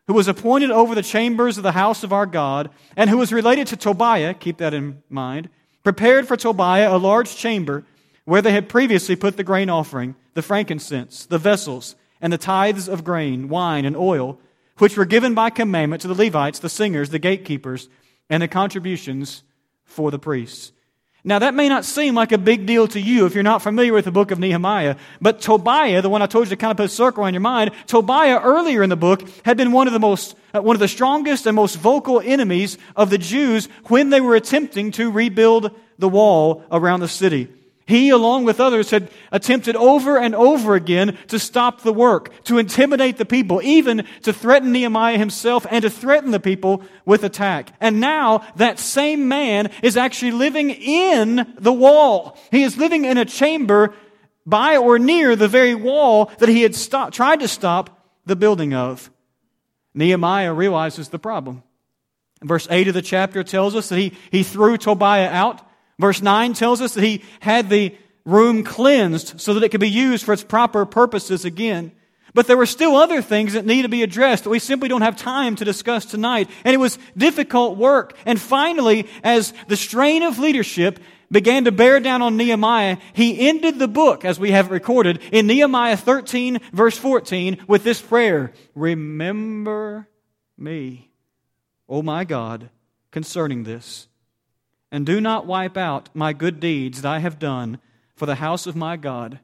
who 0.06 0.14
was 0.14 0.28
appointed 0.28 0.70
over 0.70 0.94
the 0.94 1.02
chambers 1.02 1.56
of 1.56 1.62
the 1.62 1.72
house 1.72 2.02
of 2.02 2.12
our 2.12 2.26
God, 2.26 2.70
and 2.96 3.10
who 3.10 3.18
was 3.18 3.32
related 3.32 3.66
to 3.68 3.76
Tobiah, 3.76 4.34
keep 4.34 4.58
that 4.58 4.74
in 4.74 5.02
mind, 5.08 5.48
prepared 5.82 6.28
for 6.28 6.36
Tobiah 6.36 6.94
a 6.94 6.98
large 6.98 7.36
chamber 7.36 7.84
where 8.24 8.42
they 8.42 8.52
had 8.52 8.68
previously 8.68 9.16
put 9.16 9.36
the 9.36 9.44
grain 9.44 9.70
offering, 9.70 10.14
the 10.34 10.42
frankincense, 10.42 11.26
the 11.26 11.38
vessels, 11.38 11.96
and 12.20 12.32
the 12.32 12.38
tithes 12.38 12.88
of 12.88 13.04
grain, 13.04 13.48
wine, 13.48 13.84
and 13.84 13.96
oil, 13.96 14.38
which 14.78 14.96
were 14.96 15.04
given 15.04 15.34
by 15.34 15.50
commandment 15.50 16.02
to 16.02 16.08
the 16.08 16.14
Levites, 16.14 16.58
the 16.58 16.68
singers, 16.68 17.10
the 17.10 17.18
gatekeepers, 17.18 17.88
and 18.28 18.42
the 18.42 18.48
contributions 18.48 19.42
for 19.84 20.10
the 20.10 20.18
priests. 20.18 20.72
Now, 21.28 21.40
that 21.40 21.54
may 21.54 21.68
not 21.68 21.84
seem 21.84 22.14
like 22.14 22.30
a 22.30 22.38
big 22.38 22.66
deal 22.66 22.86
to 22.86 23.00
you 23.00 23.26
if 23.26 23.34
you're 23.34 23.42
not 23.42 23.60
familiar 23.60 23.92
with 23.92 24.04
the 24.04 24.12
book 24.12 24.30
of 24.30 24.38
Nehemiah, 24.38 24.94
but 25.20 25.40
Tobiah, 25.40 26.00
the 26.00 26.08
one 26.08 26.22
I 26.22 26.26
told 26.26 26.46
you 26.46 26.50
to 26.50 26.56
kind 26.56 26.70
of 26.70 26.76
put 26.76 26.86
a 26.86 26.88
circle 26.88 27.24
on 27.24 27.34
your 27.34 27.40
mind, 27.40 27.72
Tobiah 27.88 28.38
earlier 28.40 28.84
in 28.84 28.90
the 28.90 28.96
book 28.96 29.28
had 29.44 29.56
been 29.56 29.72
one 29.72 29.88
of 29.88 29.92
the 29.92 29.98
most, 29.98 30.36
uh, 30.54 30.62
one 30.62 30.76
of 30.76 30.80
the 30.80 30.86
strongest 30.86 31.44
and 31.44 31.56
most 31.56 31.74
vocal 31.78 32.20
enemies 32.20 32.78
of 32.94 33.10
the 33.10 33.18
Jews 33.18 33.68
when 33.86 34.10
they 34.10 34.20
were 34.20 34.36
attempting 34.36 34.92
to 34.92 35.10
rebuild 35.10 35.72
the 35.98 36.08
wall 36.08 36.62
around 36.70 37.00
the 37.00 37.08
city. 37.08 37.48
He, 37.86 38.10
along 38.10 38.44
with 38.44 38.58
others, 38.58 38.90
had 38.90 39.10
attempted 39.30 39.76
over 39.76 40.18
and 40.18 40.34
over 40.34 40.74
again 40.74 41.16
to 41.28 41.38
stop 41.38 41.82
the 41.82 41.92
work, 41.92 42.32
to 42.44 42.58
intimidate 42.58 43.16
the 43.16 43.24
people, 43.24 43.62
even 43.62 44.04
to 44.22 44.32
threaten 44.32 44.72
Nehemiah 44.72 45.18
himself 45.18 45.64
and 45.70 45.82
to 45.82 45.90
threaten 45.90 46.32
the 46.32 46.40
people 46.40 46.82
with 47.04 47.22
attack. 47.22 47.72
And 47.80 48.00
now 48.00 48.44
that 48.56 48.80
same 48.80 49.28
man 49.28 49.70
is 49.84 49.96
actually 49.96 50.32
living 50.32 50.70
in 50.70 51.54
the 51.58 51.72
wall. 51.72 52.36
He 52.50 52.64
is 52.64 52.76
living 52.76 53.04
in 53.04 53.18
a 53.18 53.24
chamber 53.24 53.94
by 54.44 54.76
or 54.76 54.98
near 54.98 55.36
the 55.36 55.48
very 55.48 55.76
wall 55.76 56.32
that 56.38 56.48
he 56.48 56.62
had 56.62 56.74
stop, 56.74 57.12
tried 57.12 57.40
to 57.40 57.48
stop 57.48 58.04
the 58.24 58.36
building 58.36 58.74
of. 58.74 59.10
Nehemiah 59.94 60.52
realizes 60.52 61.08
the 61.08 61.18
problem. 61.20 61.62
Verse 62.42 62.66
8 62.70 62.88
of 62.88 62.94
the 62.94 63.02
chapter 63.02 63.44
tells 63.44 63.74
us 63.74 63.88
that 63.88 63.98
he, 63.98 64.12
he 64.30 64.42
threw 64.42 64.76
Tobiah 64.76 65.30
out. 65.30 65.65
Verse 65.98 66.20
9 66.20 66.52
tells 66.52 66.80
us 66.80 66.94
that 66.94 67.04
he 67.04 67.22
had 67.40 67.70
the 67.70 67.96
room 68.24 68.64
cleansed 68.64 69.40
so 69.40 69.54
that 69.54 69.62
it 69.62 69.70
could 69.70 69.80
be 69.80 69.88
used 69.88 70.24
for 70.24 70.32
its 70.32 70.44
proper 70.44 70.84
purposes 70.84 71.44
again. 71.44 71.92
But 72.34 72.46
there 72.46 72.56
were 72.56 72.66
still 72.66 72.96
other 72.96 73.22
things 73.22 73.54
that 73.54 73.64
need 73.64 73.82
to 73.82 73.88
be 73.88 74.02
addressed 74.02 74.44
that 74.44 74.50
we 74.50 74.58
simply 74.58 74.88
don't 74.88 75.00
have 75.00 75.16
time 75.16 75.56
to 75.56 75.64
discuss 75.64 76.04
tonight. 76.04 76.50
And 76.64 76.74
it 76.74 76.78
was 76.78 76.98
difficult 77.16 77.78
work. 77.78 78.14
And 78.26 78.38
finally, 78.38 79.08
as 79.24 79.54
the 79.68 79.76
strain 79.76 80.22
of 80.22 80.38
leadership 80.38 81.00
began 81.30 81.64
to 81.64 81.72
bear 81.72 81.98
down 81.98 82.20
on 82.20 82.36
Nehemiah, 82.36 82.98
he 83.14 83.48
ended 83.48 83.78
the 83.78 83.88
book, 83.88 84.26
as 84.26 84.38
we 84.38 84.50
have 84.50 84.70
recorded, 84.70 85.22
in 85.32 85.46
Nehemiah 85.46 85.96
13, 85.96 86.58
verse 86.74 86.98
14, 86.98 87.64
with 87.66 87.84
this 87.84 88.02
prayer 88.02 88.52
Remember 88.74 90.06
me, 90.58 91.10
O 91.88 92.02
my 92.02 92.24
God, 92.24 92.68
concerning 93.12 93.62
this 93.62 94.08
and 94.96 95.04
do 95.04 95.20
not 95.20 95.44
wipe 95.44 95.76
out 95.76 96.08
my 96.14 96.32
good 96.32 96.58
deeds 96.58 97.02
that 97.02 97.12
I 97.12 97.18
have 97.18 97.38
done 97.38 97.80
for 98.14 98.24
the 98.24 98.36
house 98.36 98.66
of 98.66 98.74
my 98.74 98.96
God 98.96 99.40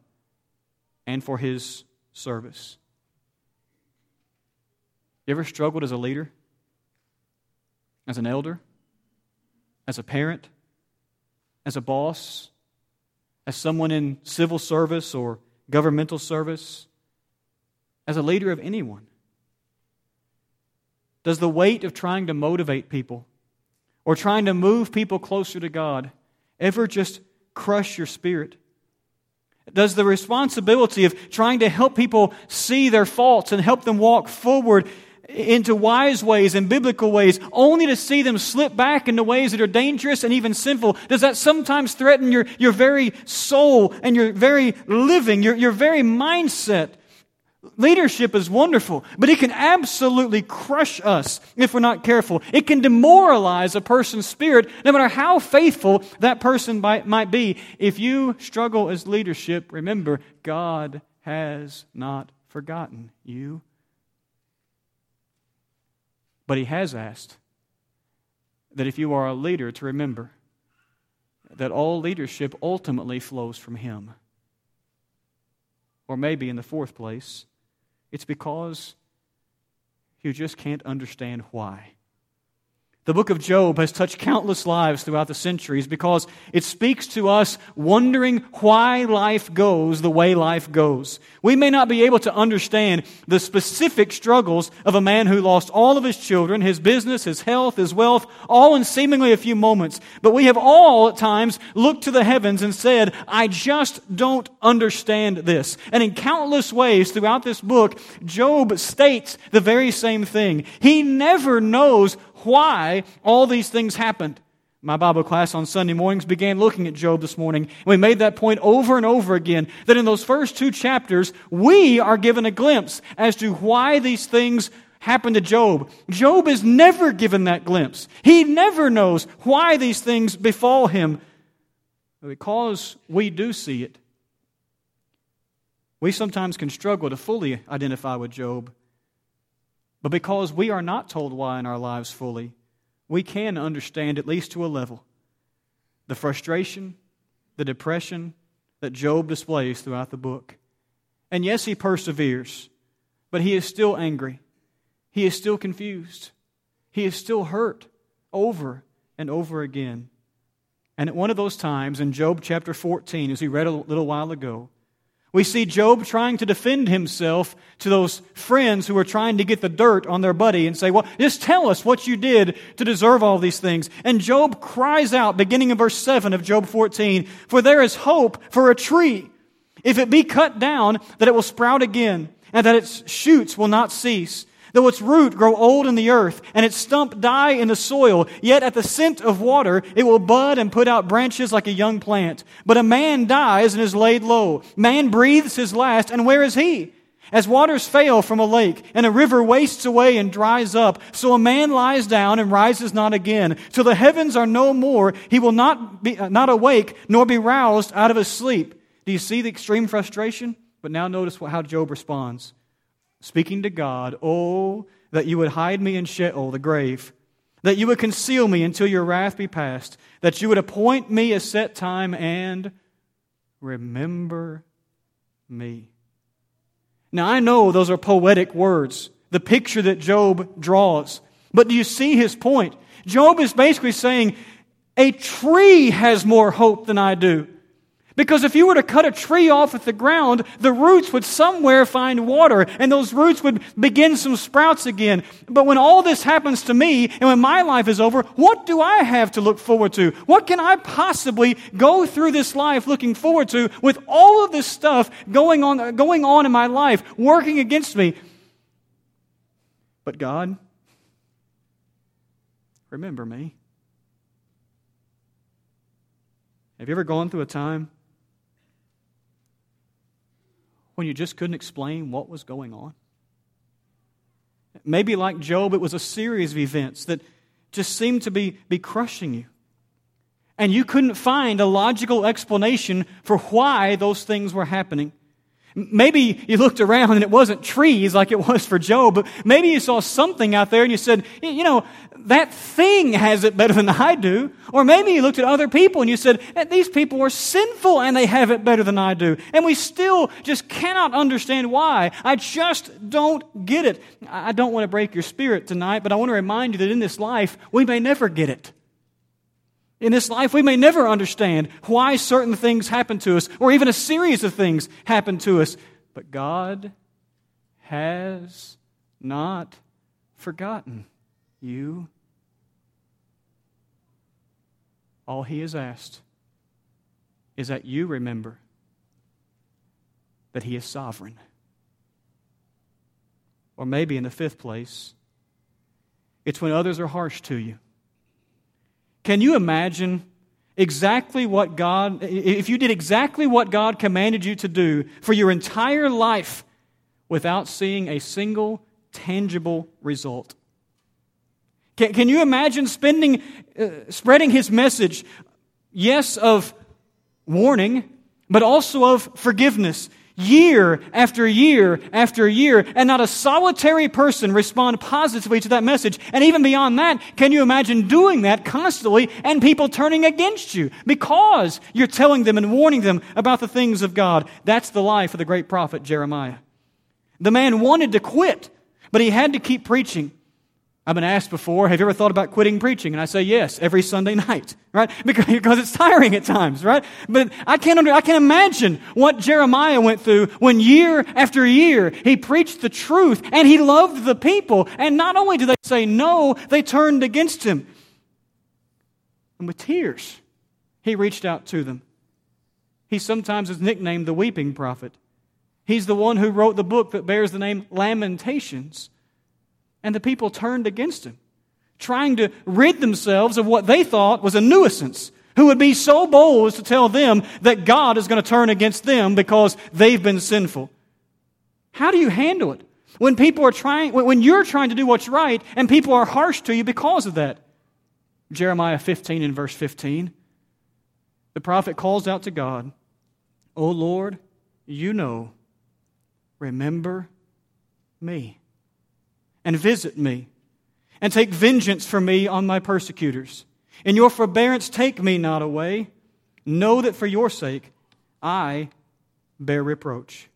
and 1.06 1.22
for 1.22 1.36
his 1.36 1.84
service. 2.14 2.78
You 5.26 5.32
ever 5.32 5.44
struggled 5.44 5.84
as 5.84 5.92
a 5.92 5.98
leader? 5.98 6.30
As 8.08 8.16
an 8.16 8.26
elder? 8.26 8.60
As 9.86 9.98
a 9.98 10.02
parent? 10.02 10.48
As 11.66 11.76
a 11.76 11.82
boss? 11.82 12.50
As 13.46 13.54
someone 13.54 13.90
in 13.90 14.16
civil 14.22 14.58
service 14.58 15.14
or 15.14 15.38
governmental 15.68 16.18
service? 16.18 16.86
As 18.06 18.16
a 18.16 18.22
leader 18.22 18.50
of 18.52 18.58
anyone? 18.60 19.06
Does 21.24 21.40
the 21.40 21.50
weight 21.50 21.84
of 21.84 21.92
trying 21.92 22.28
to 22.28 22.32
motivate 22.32 22.88
people 22.88 23.26
or 24.04 24.16
trying 24.16 24.46
to 24.46 24.54
move 24.54 24.92
people 24.92 25.18
closer 25.18 25.60
to 25.60 25.68
God 25.68 26.10
ever 26.58 26.86
just 26.86 27.20
crush 27.54 27.98
your 27.98 28.06
spirit? 28.06 28.56
Does 29.72 29.94
the 29.94 30.04
responsibility 30.04 31.04
of 31.04 31.30
trying 31.30 31.60
to 31.60 31.68
help 31.68 31.94
people 31.94 32.34
see 32.48 32.88
their 32.88 33.06
faults 33.06 33.52
and 33.52 33.60
help 33.60 33.84
them 33.84 33.98
walk 33.98 34.28
forward 34.28 34.88
into 35.28 35.74
wise 35.74 36.22
ways 36.22 36.54
and 36.54 36.68
biblical 36.68 37.10
ways, 37.10 37.40
only 37.52 37.86
to 37.86 37.96
see 37.96 38.22
them 38.22 38.38
slip 38.38 38.76
back 38.76 39.08
into 39.08 39.22
ways 39.22 39.52
that 39.52 39.60
are 39.60 39.66
dangerous 39.66 40.24
and 40.24 40.32
even 40.32 40.54
sinful, 40.54 40.96
does 41.08 41.22
that 41.22 41.36
sometimes 41.36 41.94
threaten 41.94 42.32
your, 42.32 42.44
your 42.58 42.72
very 42.72 43.12
soul 43.24 43.94
and 44.02 44.14
your 44.16 44.32
very 44.32 44.74
living, 44.86 45.42
your, 45.42 45.54
your 45.54 45.72
very 45.72 46.02
mindset? 46.02 46.90
Leadership 47.76 48.34
is 48.34 48.50
wonderful, 48.50 49.04
but 49.16 49.28
it 49.28 49.38
can 49.38 49.52
absolutely 49.52 50.42
crush 50.42 51.00
us 51.00 51.40
if 51.56 51.72
we're 51.72 51.80
not 51.80 52.02
careful. 52.02 52.42
It 52.52 52.66
can 52.66 52.80
demoralize 52.80 53.76
a 53.76 53.80
person's 53.80 54.26
spirit, 54.26 54.68
no 54.84 54.90
matter 54.90 55.06
how 55.06 55.38
faithful 55.38 56.02
that 56.18 56.40
person 56.40 56.80
might 56.80 57.30
be. 57.30 57.56
If 57.78 58.00
you 58.00 58.34
struggle 58.40 58.90
as 58.90 59.06
leadership, 59.06 59.72
remember, 59.72 60.20
God 60.42 61.02
has 61.20 61.84
not 61.94 62.32
forgotten 62.48 63.12
you. 63.24 63.62
But 66.48 66.58
He 66.58 66.64
has 66.64 66.96
asked 66.96 67.36
that 68.74 68.88
if 68.88 68.98
you 68.98 69.14
are 69.14 69.28
a 69.28 69.34
leader, 69.34 69.70
to 69.70 69.84
remember 69.84 70.32
that 71.48 71.70
all 71.70 72.00
leadership 72.00 72.56
ultimately 72.60 73.20
flows 73.20 73.56
from 73.56 73.76
Him. 73.76 74.14
Or 76.08 76.16
maybe 76.16 76.48
in 76.48 76.56
the 76.56 76.62
fourth 76.64 76.96
place, 76.96 77.46
it's 78.12 78.24
because 78.24 78.94
you 80.20 80.32
just 80.32 80.56
can't 80.56 80.82
understand 80.84 81.42
why. 81.50 81.94
The 83.04 83.14
book 83.14 83.30
of 83.30 83.40
Job 83.40 83.78
has 83.78 83.90
touched 83.90 84.18
countless 84.18 84.64
lives 84.64 85.02
throughout 85.02 85.26
the 85.26 85.34
centuries 85.34 85.88
because 85.88 86.28
it 86.52 86.62
speaks 86.62 87.08
to 87.08 87.28
us 87.28 87.58
wondering 87.74 88.44
why 88.60 89.06
life 89.06 89.52
goes 89.52 90.00
the 90.00 90.10
way 90.10 90.36
life 90.36 90.70
goes. 90.70 91.18
We 91.42 91.56
may 91.56 91.68
not 91.68 91.88
be 91.88 92.04
able 92.04 92.20
to 92.20 92.32
understand 92.32 93.02
the 93.26 93.40
specific 93.40 94.12
struggles 94.12 94.70
of 94.84 94.94
a 94.94 95.00
man 95.00 95.26
who 95.26 95.40
lost 95.40 95.68
all 95.70 95.98
of 95.98 96.04
his 96.04 96.16
children, 96.16 96.60
his 96.60 96.78
business, 96.78 97.24
his 97.24 97.42
health, 97.42 97.74
his 97.74 97.92
wealth, 97.92 98.24
all 98.48 98.76
in 98.76 98.84
seemingly 98.84 99.32
a 99.32 99.36
few 99.36 99.56
moments. 99.56 99.98
But 100.20 100.32
we 100.32 100.44
have 100.44 100.56
all 100.56 101.08
at 101.08 101.16
times 101.16 101.58
looked 101.74 102.04
to 102.04 102.12
the 102.12 102.22
heavens 102.22 102.62
and 102.62 102.72
said, 102.72 103.12
I 103.26 103.48
just 103.48 104.14
don't 104.14 104.48
understand 104.62 105.38
this. 105.38 105.76
And 105.90 106.04
in 106.04 106.14
countless 106.14 106.72
ways 106.72 107.10
throughout 107.10 107.42
this 107.42 107.60
book, 107.60 108.00
Job 108.24 108.78
states 108.78 109.38
the 109.50 109.60
very 109.60 109.90
same 109.90 110.24
thing. 110.24 110.66
He 110.78 111.02
never 111.02 111.60
knows 111.60 112.16
why 112.44 113.04
all 113.22 113.46
these 113.46 113.68
things 113.68 113.96
happened. 113.96 114.40
My 114.84 114.96
Bible 114.96 115.22
class 115.22 115.54
on 115.54 115.64
Sunday 115.64 115.92
mornings 115.92 116.24
began 116.24 116.58
looking 116.58 116.88
at 116.88 116.94
Job 116.94 117.20
this 117.20 117.38
morning. 117.38 117.64
And 117.64 117.86
we 117.86 117.96
made 117.96 118.18
that 118.18 118.34
point 118.34 118.58
over 118.60 118.96
and 118.96 119.06
over 119.06 119.36
again 119.36 119.68
that 119.86 119.96
in 119.96 120.04
those 120.04 120.24
first 120.24 120.56
two 120.56 120.72
chapters, 120.72 121.32
we 121.50 122.00
are 122.00 122.18
given 122.18 122.46
a 122.46 122.50
glimpse 122.50 123.00
as 123.16 123.36
to 123.36 123.54
why 123.54 124.00
these 124.00 124.26
things 124.26 124.72
happened 124.98 125.34
to 125.36 125.40
Job. 125.40 125.88
Job 126.10 126.48
is 126.48 126.64
never 126.64 127.12
given 127.12 127.44
that 127.44 127.64
glimpse. 127.64 128.08
He 128.24 128.42
never 128.42 128.90
knows 128.90 129.24
why 129.40 129.76
these 129.76 130.00
things 130.00 130.36
befall 130.36 130.88
him. 130.88 131.20
Because 132.20 132.96
we 133.08 133.30
do 133.30 133.52
see 133.52 133.84
it, 133.84 133.98
we 136.00 136.10
sometimes 136.10 136.56
can 136.56 136.70
struggle 136.70 137.08
to 137.08 137.16
fully 137.16 137.60
identify 137.68 138.16
with 138.16 138.32
Job. 138.32 138.72
But 140.02 140.10
because 140.10 140.52
we 140.52 140.70
are 140.70 140.82
not 140.82 141.08
told 141.08 141.32
why 141.32 141.58
in 141.58 141.66
our 141.66 141.78
lives 141.78 142.10
fully, 142.10 142.52
we 143.08 143.22
can 143.22 143.56
understand, 143.56 144.18
at 144.18 144.26
least 144.26 144.52
to 144.52 144.64
a 144.64 144.66
level, 144.66 145.04
the 146.08 146.14
frustration, 146.14 146.96
the 147.56 147.64
depression 147.64 148.34
that 148.80 148.92
Job 148.92 149.28
displays 149.28 149.80
throughout 149.80 150.10
the 150.10 150.16
book. 150.16 150.56
And 151.30 151.44
yes, 151.44 151.64
he 151.64 151.74
perseveres, 151.74 152.68
but 153.30 153.40
he 153.40 153.54
is 153.54 153.64
still 153.64 153.96
angry. 153.96 154.40
He 155.10 155.24
is 155.24 155.36
still 155.36 155.56
confused. 155.56 156.30
He 156.90 157.04
is 157.04 157.14
still 157.14 157.44
hurt 157.44 157.86
over 158.32 158.84
and 159.16 159.30
over 159.30 159.62
again. 159.62 160.08
And 160.98 161.08
at 161.08 161.16
one 161.16 161.30
of 161.30 161.36
those 161.36 161.56
times 161.56 162.00
in 162.00 162.12
Job 162.12 162.40
chapter 162.42 162.74
14, 162.74 163.30
as 163.30 163.40
we 163.40 163.48
read 163.48 163.66
a 163.66 163.70
little 163.70 164.06
while 164.06 164.32
ago, 164.32 164.68
we 165.32 165.44
see 165.44 165.64
Job 165.64 166.04
trying 166.04 166.36
to 166.38 166.46
defend 166.46 166.88
himself 166.88 167.56
to 167.78 167.88
those 167.88 168.20
friends 168.34 168.86
who 168.86 168.96
are 168.98 169.04
trying 169.04 169.38
to 169.38 169.44
get 169.44 169.62
the 169.62 169.68
dirt 169.70 170.06
on 170.06 170.20
their 170.20 170.34
buddy 170.34 170.66
and 170.66 170.76
say, 170.76 170.90
Well, 170.90 171.06
just 171.18 171.40
tell 171.40 171.70
us 171.70 171.84
what 171.84 172.06
you 172.06 172.16
did 172.18 172.58
to 172.76 172.84
deserve 172.84 173.22
all 173.22 173.38
these 173.38 173.58
things. 173.58 173.88
And 174.04 174.20
Job 174.20 174.60
cries 174.60 175.14
out, 175.14 175.38
beginning 175.38 175.70
in 175.70 175.78
verse 175.78 175.96
7 175.96 176.34
of 176.34 176.42
Job 176.42 176.66
14, 176.66 177.26
For 177.48 177.62
there 177.62 177.80
is 177.80 177.94
hope 177.94 178.42
for 178.50 178.70
a 178.70 178.74
tree. 178.74 179.30
If 179.82 179.98
it 179.98 180.10
be 180.10 180.22
cut 180.22 180.58
down, 180.58 180.98
that 181.18 181.28
it 181.28 181.34
will 181.34 181.42
sprout 181.42 181.82
again, 181.82 182.28
and 182.52 182.66
that 182.66 182.76
its 182.76 183.08
shoots 183.10 183.56
will 183.56 183.68
not 183.68 183.90
cease. 183.90 184.44
Though 184.72 184.88
its 184.88 185.02
root 185.02 185.36
grow 185.36 185.54
old 185.54 185.86
in 185.86 185.96
the 185.96 186.10
earth, 186.10 186.40
and 186.54 186.64
its 186.64 186.76
stump 186.76 187.20
die 187.20 187.50
in 187.50 187.68
the 187.68 187.76
soil, 187.76 188.26
yet 188.40 188.62
at 188.62 188.72
the 188.72 188.82
scent 188.82 189.20
of 189.20 189.40
water 189.40 189.82
it 189.94 190.04
will 190.04 190.18
bud 190.18 190.58
and 190.58 190.72
put 190.72 190.88
out 190.88 191.08
branches 191.08 191.52
like 191.52 191.66
a 191.66 191.72
young 191.72 192.00
plant. 192.00 192.42
But 192.64 192.78
a 192.78 192.82
man 192.82 193.26
dies 193.26 193.74
and 193.74 193.82
is 193.82 193.94
laid 193.94 194.22
low. 194.22 194.62
Man 194.74 195.10
breathes 195.10 195.56
his 195.56 195.74
last, 195.74 196.10
and 196.10 196.24
where 196.24 196.42
is 196.42 196.54
he? 196.54 196.92
As 197.32 197.48
waters 197.48 197.88
fail 197.88 198.20
from 198.20 198.40
a 198.40 198.44
lake, 198.44 198.84
and 198.94 199.06
a 199.06 199.10
river 199.10 199.42
wastes 199.42 199.84
away 199.84 200.18
and 200.18 200.32
dries 200.32 200.74
up, 200.74 201.00
so 201.12 201.32
a 201.32 201.38
man 201.38 201.70
lies 201.70 202.06
down 202.06 202.38
and 202.38 202.50
rises 202.50 202.92
not 202.92 203.14
again. 203.14 203.56
Till 203.70 203.84
the 203.84 203.94
heavens 203.94 204.36
are 204.36 204.46
no 204.46 204.74
more, 204.74 205.14
he 205.30 205.38
will 205.38 205.52
not 205.52 206.02
be 206.02 206.18
uh, 206.18 206.28
not 206.28 206.50
awake, 206.50 206.96
nor 207.08 207.24
be 207.24 207.38
roused 207.38 207.92
out 207.94 208.10
of 208.10 208.18
his 208.18 208.28
sleep. 208.28 208.74
Do 209.06 209.12
you 209.12 209.18
see 209.18 209.42
the 209.42 209.48
extreme 209.48 209.86
frustration? 209.86 210.56
But 210.82 210.90
now 210.90 211.08
notice 211.08 211.36
how 211.36 211.62
Job 211.62 211.90
responds 211.90 212.52
speaking 213.22 213.62
to 213.62 213.70
God, 213.70 214.16
Oh, 214.20 214.86
that 215.12 215.26
you 215.26 215.38
would 215.38 215.50
hide 215.50 215.80
me 215.80 215.96
in 215.96 216.04
Sheol, 216.04 216.50
the 216.50 216.58
grave, 216.58 217.12
that 217.62 217.76
you 217.76 217.86
would 217.86 217.98
conceal 217.98 218.48
me 218.48 218.62
until 218.62 218.86
your 218.86 219.04
wrath 219.04 219.36
be 219.36 219.46
past, 219.46 219.96
that 220.20 220.42
you 220.42 220.48
would 220.48 220.58
appoint 220.58 221.10
me 221.10 221.32
a 221.32 221.40
set 221.40 221.74
time 221.74 222.12
and 222.12 222.72
remember 223.60 224.64
me. 225.48 225.88
Now, 227.12 227.28
I 227.28 227.40
know 227.40 227.72
those 227.72 227.90
are 227.90 227.98
poetic 227.98 228.54
words, 228.54 229.10
the 229.30 229.40
picture 229.40 229.82
that 229.82 229.98
Job 229.98 230.60
draws. 230.60 231.20
But 231.54 231.68
do 231.68 231.74
you 231.74 231.84
see 231.84 232.16
his 232.16 232.34
point? 232.34 232.74
Job 233.06 233.38
is 233.38 233.52
basically 233.52 233.92
saying, 233.92 234.36
A 234.96 235.12
tree 235.12 235.90
has 235.90 236.24
more 236.24 236.50
hope 236.50 236.86
than 236.86 236.98
I 236.98 237.14
do. 237.14 237.48
Because 238.16 238.44
if 238.44 238.54
you 238.54 238.66
were 238.66 238.74
to 238.74 238.82
cut 238.82 239.04
a 239.04 239.10
tree 239.10 239.48
off 239.48 239.74
at 239.74 239.84
the 239.84 239.92
ground, 239.92 240.44
the 240.60 240.72
roots 240.72 241.12
would 241.12 241.24
somewhere 241.24 241.86
find 241.86 242.26
water, 242.26 242.66
and 242.78 242.92
those 242.92 243.12
roots 243.12 243.42
would 243.42 243.62
begin 243.78 244.16
some 244.16 244.36
sprouts 244.36 244.86
again. 244.86 245.22
But 245.48 245.66
when 245.66 245.78
all 245.78 246.02
this 246.02 246.22
happens 246.22 246.62
to 246.64 246.74
me, 246.74 247.08
and 247.08 247.22
when 247.22 247.40
my 247.40 247.62
life 247.62 247.88
is 247.88 248.00
over, 248.00 248.22
what 248.36 248.66
do 248.66 248.80
I 248.80 248.98
have 248.98 249.32
to 249.32 249.40
look 249.40 249.58
forward 249.58 249.94
to? 249.94 250.10
What 250.26 250.46
can 250.46 250.60
I 250.60 250.76
possibly 250.76 251.56
go 251.76 252.06
through 252.06 252.32
this 252.32 252.54
life 252.54 252.86
looking 252.86 253.14
forward 253.14 253.48
to 253.50 253.70
with 253.80 253.98
all 254.06 254.44
of 254.44 254.52
this 254.52 254.66
stuff 254.66 255.10
going 255.30 255.64
on, 255.64 255.96
going 255.96 256.24
on 256.24 256.46
in 256.46 256.52
my 256.52 256.66
life, 256.66 257.02
working 257.18 257.58
against 257.58 257.96
me? 257.96 258.14
But 260.04 260.18
God, 260.18 260.56
remember 262.90 263.24
me. 263.24 263.54
Have 266.78 266.88
you 266.88 266.94
ever 266.94 267.04
gone 267.04 267.30
through 267.30 267.42
a 267.42 267.46
time 267.46 267.88
when 270.94 271.06
you 271.06 271.14
just 271.14 271.36
couldn't 271.36 271.54
explain 271.54 272.10
what 272.10 272.28
was 272.28 272.44
going 272.44 272.72
on? 272.72 272.94
Maybe 274.84 275.16
like 275.16 275.38
Job, 275.38 275.74
it 275.74 275.80
was 275.80 275.94
a 275.94 275.98
series 275.98 276.52
of 276.52 276.58
events 276.58 277.04
that 277.06 277.20
just 277.72 277.96
seemed 277.96 278.22
to 278.22 278.30
be, 278.30 278.58
be 278.68 278.78
crushing 278.78 279.34
you. 279.34 279.46
And 280.58 280.72
you 280.72 280.84
couldn't 280.84 281.14
find 281.14 281.60
a 281.60 281.66
logical 281.66 282.26
explanation 282.26 283.06
for 283.22 283.38
why 283.38 283.96
those 283.96 284.24
things 284.24 284.52
were 284.54 284.66
happening. 284.66 285.12
Maybe 285.74 286.44
you 286.46 286.56
looked 286.58 286.80
around 286.80 287.12
and 287.12 287.22
it 287.22 287.30
wasn't 287.30 287.62
trees 287.62 288.14
like 288.14 288.30
it 288.30 288.46
was 288.46 288.66
for 288.66 288.78
Job, 288.78 289.14
but 289.14 289.26
maybe 289.44 289.68
you 289.68 289.80
saw 289.80 290.00
something 290.00 290.54
out 290.54 290.70
there 290.70 290.82
and 290.82 290.90
you 290.90 290.98
said, 290.98 291.24
you 291.42 291.64
know, 291.64 291.84
that 292.26 292.52
thing 292.52 293.14
has 293.14 293.44
it 293.44 293.56
better 293.56 293.72
than 293.72 293.88
I 293.88 294.14
do. 294.14 294.52
Or 294.72 294.84
maybe 294.84 295.12
you 295.12 295.22
looked 295.22 295.38
at 295.38 295.44
other 295.44 295.68
people 295.68 296.02
and 296.02 296.10
you 296.10 296.16
said, 296.16 296.40
these 296.70 296.88
people 296.88 297.20
are 297.22 297.30
sinful 297.30 298.00
and 298.00 298.16
they 298.16 298.26
have 298.26 298.50
it 298.50 298.64
better 298.64 298.82
than 298.82 298.98
I 298.98 299.14
do. 299.14 299.36
And 299.52 299.64
we 299.64 299.74
still 299.74 300.30
just 300.42 300.68
cannot 300.68 301.14
understand 301.14 301.70
why. 301.70 302.10
I 302.24 302.36
just 302.36 303.10
don't 303.10 303.64
get 303.66 303.84
it. 303.84 304.02
I 304.28 304.52
don't 304.52 304.72
want 304.72 304.84
to 304.84 304.88
break 304.88 305.14
your 305.14 305.22
spirit 305.22 305.66
tonight, 305.66 306.02
but 306.02 306.12
I 306.12 306.16
want 306.16 306.28
to 306.28 306.34
remind 306.34 306.74
you 306.74 306.78
that 306.78 306.90
in 306.90 306.98
this 306.98 307.18
life, 307.18 307.56
we 307.72 307.84
may 307.84 307.98
never 307.98 308.28
get 308.28 308.48
it. 308.48 308.72
In 310.02 310.10
this 310.10 310.28
life, 310.28 310.52
we 310.52 310.62
may 310.62 310.76
never 310.76 311.06
understand 311.06 311.68
why 311.84 312.16
certain 312.16 312.56
things 312.56 312.88
happen 312.88 313.20
to 313.20 313.36
us, 313.36 313.48
or 313.60 313.70
even 313.70 313.86
a 313.86 313.92
series 313.92 314.42
of 314.42 314.52
things 314.52 314.88
happen 315.04 315.38
to 315.38 315.62
us. 315.62 315.76
But 316.12 316.32
God 316.32 316.90
has 317.82 318.76
not 319.20 319.76
forgotten 320.34 321.06
you. 321.60 322.08
All 325.28 325.44
He 325.44 325.60
has 325.60 325.76
asked 325.76 326.20
is 327.56 327.68
that 327.68 327.84
you 327.84 328.08
remember 328.08 328.58
that 330.52 330.64
He 330.64 330.74
is 330.74 330.84
sovereign. 330.84 331.38
Or 333.76 333.86
maybe 333.86 334.16
in 334.16 334.24
the 334.24 334.30
fifth 334.30 334.58
place, 334.58 335.14
it's 336.44 336.60
when 336.60 336.72
others 336.72 336.98
are 336.98 337.06
harsh 337.06 337.40
to 337.42 337.54
you 337.54 337.78
can 339.22 339.40
you 339.40 339.54
imagine 339.54 340.24
exactly 340.76 341.46
what 341.46 341.76
God, 341.76 342.22
if 342.22 342.68
you 342.68 342.78
did 342.78 342.90
exactly 342.90 343.46
what 343.46 343.70
God 343.70 343.98
commanded 343.98 344.44
you 344.44 344.54
to 344.56 344.68
do 344.68 345.04
for 345.20 345.32
your 345.32 345.50
entire 345.50 346.08
life 346.08 346.64
without 347.28 347.68
seeing 347.68 348.08
a 348.08 348.18
single 348.18 348.84
tangible 349.12 349.88
result? 350.02 350.54
Can, 351.96 352.12
can 352.12 352.28
you 352.28 352.42
imagine 352.42 352.86
spending, 352.86 353.42
uh, 353.78 353.88
spreading 354.08 354.50
his 354.50 354.70
message, 354.70 355.24
yes, 355.92 356.36
of 356.36 356.74
warning, 357.46 358.08
but 358.48 358.62
also 358.62 359.14
of 359.14 359.28
forgiveness? 359.36 360.08
Year 360.36 361.00
after 361.12 361.46
year 361.46 362.00
after 362.12 362.48
year, 362.48 362.86
and 362.94 363.06
not 363.06 363.20
a 363.20 363.26
solitary 363.26 364.08
person 364.08 364.52
respond 364.52 365.00
positively 365.00 365.60
to 365.60 365.68
that 365.70 365.84
message. 365.84 366.18
And 366.32 366.44
even 366.44 366.62
beyond 366.62 366.98
that, 366.98 367.20
can 367.36 367.52
you 367.52 367.62
imagine 367.62 368.08
doing 368.08 368.42
that 368.42 368.64
constantly 368.64 369.30
and 369.44 369.62
people 369.62 369.88
turning 369.88 370.24
against 370.24 370.74
you 370.74 370.90
because 371.06 371.80
you're 371.92 372.06
telling 372.06 372.44
them 372.44 372.58
and 372.58 372.72
warning 372.72 373.02
them 373.02 373.22
about 373.36 373.60
the 373.60 373.68
things 373.68 374.02
of 374.02 374.14
God? 374.14 374.48
That's 374.64 374.90
the 374.90 375.02
life 375.02 375.34
of 375.34 375.38
the 375.38 375.44
great 375.44 375.68
prophet 375.68 376.02
Jeremiah. 376.02 376.56
The 377.40 377.50
man 377.50 377.80
wanted 377.80 378.12
to 378.12 378.20
quit, 378.20 378.70
but 379.10 379.20
he 379.20 379.30
had 379.30 379.52
to 379.52 379.58
keep 379.58 379.84
preaching. 379.84 380.32
I've 381.04 381.16
been 381.16 381.24
asked 381.24 381.50
before, 381.50 381.88
have 381.88 381.98
you 381.98 382.06
ever 382.06 382.12
thought 382.12 382.30
about 382.30 382.52
quitting 382.52 382.78
preaching? 382.78 383.12
And 383.12 383.20
I 383.20 383.24
say 383.24 383.42
yes, 383.42 383.80
every 383.80 384.02
Sunday 384.02 384.36
night, 384.36 384.76
right? 384.92 385.10
Because, 385.24 385.78
it's 385.78 385.92
tiring 385.92 386.36
at 386.36 386.44
times, 386.44 386.84
right? 386.84 387.04
But 387.28 387.52
I 387.66 387.76
can't, 387.76 387.98
under, 387.98 388.12
I 388.12 388.20
can't 388.20 388.36
imagine 388.36 389.00
what 389.14 389.38
Jeremiah 389.38 390.00
went 390.00 390.20
through 390.20 390.46
when 390.60 390.78
year 390.78 391.24
after 391.34 391.66
year 391.66 392.10
he 392.10 392.36
preached 392.36 392.82
the 392.82 392.88
truth 392.88 393.42
and 393.52 393.66
he 393.66 393.78
loved 393.78 394.24
the 394.24 394.36
people. 394.36 394.88
And 394.96 395.16
not 395.16 395.34
only 395.34 395.56
did 395.56 395.68
they 395.68 395.74
say 395.82 396.06
no, 396.06 396.54
they 396.68 396.82
turned 396.82 397.24
against 397.24 397.64
him. 397.64 397.86
And 399.58 399.66
with 399.66 399.78
tears, 399.78 400.40
he 401.02 401.16
reached 401.16 401.44
out 401.44 401.66
to 401.66 401.82
them. 401.82 402.02
He 403.08 403.18
sometimes 403.18 403.70
is 403.70 403.80
nicknamed 403.80 404.26
the 404.26 404.34
weeping 404.34 404.72
prophet. 404.72 405.12
He's 405.84 406.06
the 406.06 406.14
one 406.14 406.36
who 406.36 406.50
wrote 406.50 406.76
the 406.76 406.84
book 406.84 407.10
that 407.10 407.26
bears 407.26 407.50
the 407.50 407.58
name 407.58 407.86
Lamentations. 407.90 409.10
And 410.02 410.14
the 410.14 410.20
people 410.20 410.50
turned 410.50 410.86
against 410.86 411.24
him, 411.24 411.38
trying 411.98 412.36
to 412.36 412.48
rid 412.64 413.00
themselves 413.00 413.58
of 413.58 413.66
what 413.66 413.86
they 413.86 414.04
thought 414.04 414.42
was 414.42 414.54
a 414.54 414.60
nuisance, 414.60 415.30
who 415.56 415.66
would 415.66 415.78
be 415.78 415.94
so 415.94 416.26
bold 416.26 416.68
as 416.68 416.74
to 416.74 416.82
tell 416.82 417.08
them 417.08 417.42
that 417.60 417.84
God 417.84 418.18
is 418.18 418.26
going 418.26 418.42
to 418.42 418.48
turn 418.48 418.70
against 418.70 419.04
them 419.04 419.34
because 419.34 419.76
they've 419.92 420.22
been 420.22 420.40
sinful. 420.40 420.90
How 421.92 422.10
do 422.10 422.18
you 422.18 422.30
handle 422.30 422.72
it? 422.72 422.80
When 423.18 423.36
people 423.36 423.64
are 423.64 423.72
trying, 423.72 424.12
when 424.12 424.40
you're 424.40 424.64
trying 424.64 424.88
to 424.88 424.94
do 424.94 425.06
what's 425.06 425.28
right 425.28 425.62
and 425.76 425.88
people 425.88 426.14
are 426.14 426.24
harsh 426.24 426.62
to 426.62 426.74
you 426.74 426.82
because 426.82 427.26
of 427.26 427.34
that. 427.34 427.58
Jeremiah 428.50 428.98
15 428.98 429.42
and 429.42 429.54
verse 429.54 429.74
15. 429.74 430.32
The 431.54 431.60
prophet 431.60 431.96
calls 431.96 432.26
out 432.26 432.44
to 432.44 432.50
God, 432.50 432.92
O 433.76 433.90
Lord, 433.90 434.38
you 434.86 435.12
know, 435.12 435.52
remember 436.58 437.28
me 438.20 438.58
and 439.64 439.76
visit 439.76 440.18
me, 440.18 440.48
and 441.20 441.32
take 441.32 441.50
vengeance 441.50 442.06
for 442.06 442.20
me 442.20 442.46
on 442.46 442.66
my 442.66 442.78
persecutors. 442.78 443.64
In 444.04 444.16
your 444.16 444.30
forbearance, 444.30 444.88
take 444.88 445.22
me 445.22 445.38
not 445.38 445.62
away. 445.62 446.10
Know 446.64 447.00
that 447.02 447.14
for 447.14 447.26
your 447.26 447.50
sake 447.50 447.92
I 448.42 448.88
bear 449.60 449.82
reproach. 449.82 450.48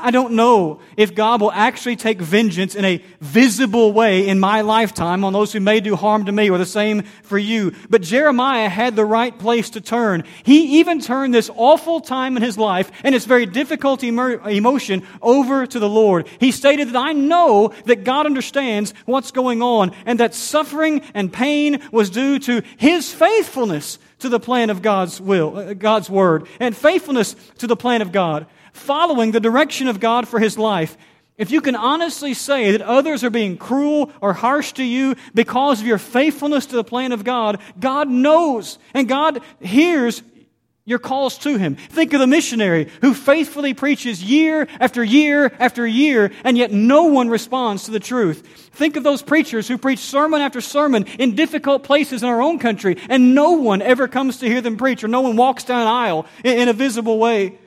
I 0.00 0.10
don't 0.10 0.32
know 0.32 0.80
if 0.96 1.14
God 1.14 1.40
will 1.40 1.52
actually 1.52 1.96
take 1.96 2.20
vengeance 2.20 2.74
in 2.74 2.84
a 2.84 3.02
visible 3.20 3.92
way 3.92 4.28
in 4.28 4.38
my 4.40 4.60
lifetime 4.60 5.24
on 5.24 5.32
those 5.32 5.52
who 5.52 5.60
may 5.60 5.80
do 5.80 5.96
harm 5.96 6.26
to 6.26 6.32
me 6.32 6.50
or 6.50 6.58
the 6.58 6.66
same 6.66 7.02
for 7.22 7.38
you. 7.38 7.72
But 7.90 8.02
Jeremiah 8.02 8.68
had 8.68 8.96
the 8.96 9.04
right 9.04 9.36
place 9.38 9.70
to 9.70 9.80
turn. 9.80 10.24
He 10.42 10.78
even 10.78 11.00
turned 11.00 11.34
this 11.34 11.50
awful 11.54 12.00
time 12.00 12.36
in 12.36 12.42
his 12.42 12.58
life 12.58 12.90
and 13.04 13.14
its 13.14 13.24
very 13.24 13.46
difficult 13.46 14.02
emotion 14.02 15.06
over 15.20 15.66
to 15.66 15.78
the 15.78 15.88
Lord. 15.88 16.28
He 16.40 16.52
stated 16.52 16.88
that 16.88 16.96
I 16.96 17.12
know 17.12 17.72
that 17.86 18.04
God 18.04 18.26
understands 18.26 18.94
what's 19.04 19.30
going 19.30 19.62
on 19.62 19.92
and 20.06 20.20
that 20.20 20.34
suffering 20.34 21.02
and 21.14 21.32
pain 21.32 21.82
was 21.92 22.10
due 22.10 22.38
to 22.40 22.62
his 22.76 23.12
faithfulness 23.12 23.98
to 24.20 24.28
the 24.28 24.40
plan 24.40 24.70
of 24.70 24.82
God's 24.82 25.20
will, 25.20 25.56
uh, 25.56 25.74
God's 25.74 26.10
word, 26.10 26.46
and 26.60 26.76
faithfulness 26.76 27.36
to 27.58 27.66
the 27.66 27.76
plan 27.76 28.02
of 28.02 28.12
God 28.12 28.46
following 28.78 29.32
the 29.32 29.40
direction 29.40 29.88
of 29.88 30.00
God 30.00 30.26
for 30.26 30.38
his 30.40 30.56
life, 30.56 30.96
if 31.36 31.50
you 31.50 31.60
can 31.60 31.76
honestly 31.76 32.34
say 32.34 32.72
that 32.72 32.82
others 32.82 33.22
are 33.22 33.30
being 33.30 33.56
cruel 33.56 34.10
or 34.20 34.32
harsh 34.32 34.72
to 34.72 34.84
you 34.84 35.14
because 35.34 35.80
of 35.80 35.86
your 35.86 35.98
faithfulness 35.98 36.66
to 36.66 36.76
the 36.76 36.84
plan 36.84 37.12
of 37.12 37.22
God, 37.22 37.60
God 37.78 38.08
knows 38.08 38.78
and 38.94 39.08
God 39.08 39.40
hears 39.60 40.22
your 40.88 40.98
calls 40.98 41.36
to 41.36 41.58
Him. 41.58 41.76
Think 41.76 42.14
of 42.14 42.20
the 42.20 42.26
missionary 42.26 42.88
who 43.02 43.12
faithfully 43.12 43.74
preaches 43.74 44.24
year 44.24 44.66
after 44.80 45.04
year 45.04 45.52
after 45.58 45.86
year, 45.86 46.32
and 46.44 46.56
yet 46.56 46.72
no 46.72 47.04
one 47.04 47.28
responds 47.28 47.84
to 47.84 47.90
the 47.90 48.00
truth. 48.00 48.70
Think 48.72 48.96
of 48.96 49.04
those 49.04 49.20
preachers 49.20 49.68
who 49.68 49.76
preach 49.76 49.98
sermon 49.98 50.40
after 50.40 50.62
sermon 50.62 51.04
in 51.18 51.34
difficult 51.34 51.82
places 51.84 52.22
in 52.22 52.28
our 52.30 52.40
own 52.40 52.58
country, 52.58 52.96
and 53.10 53.34
no 53.34 53.52
one 53.52 53.82
ever 53.82 54.08
comes 54.08 54.38
to 54.38 54.46
hear 54.46 54.62
them 54.62 54.78
preach, 54.78 55.04
or 55.04 55.08
no 55.08 55.20
one 55.20 55.36
walks 55.36 55.64
down 55.64 55.82
an 55.82 55.88
aisle 55.88 56.24
in 56.42 56.68
a 56.68 56.72
visible 56.72 57.18
way. 57.18 57.58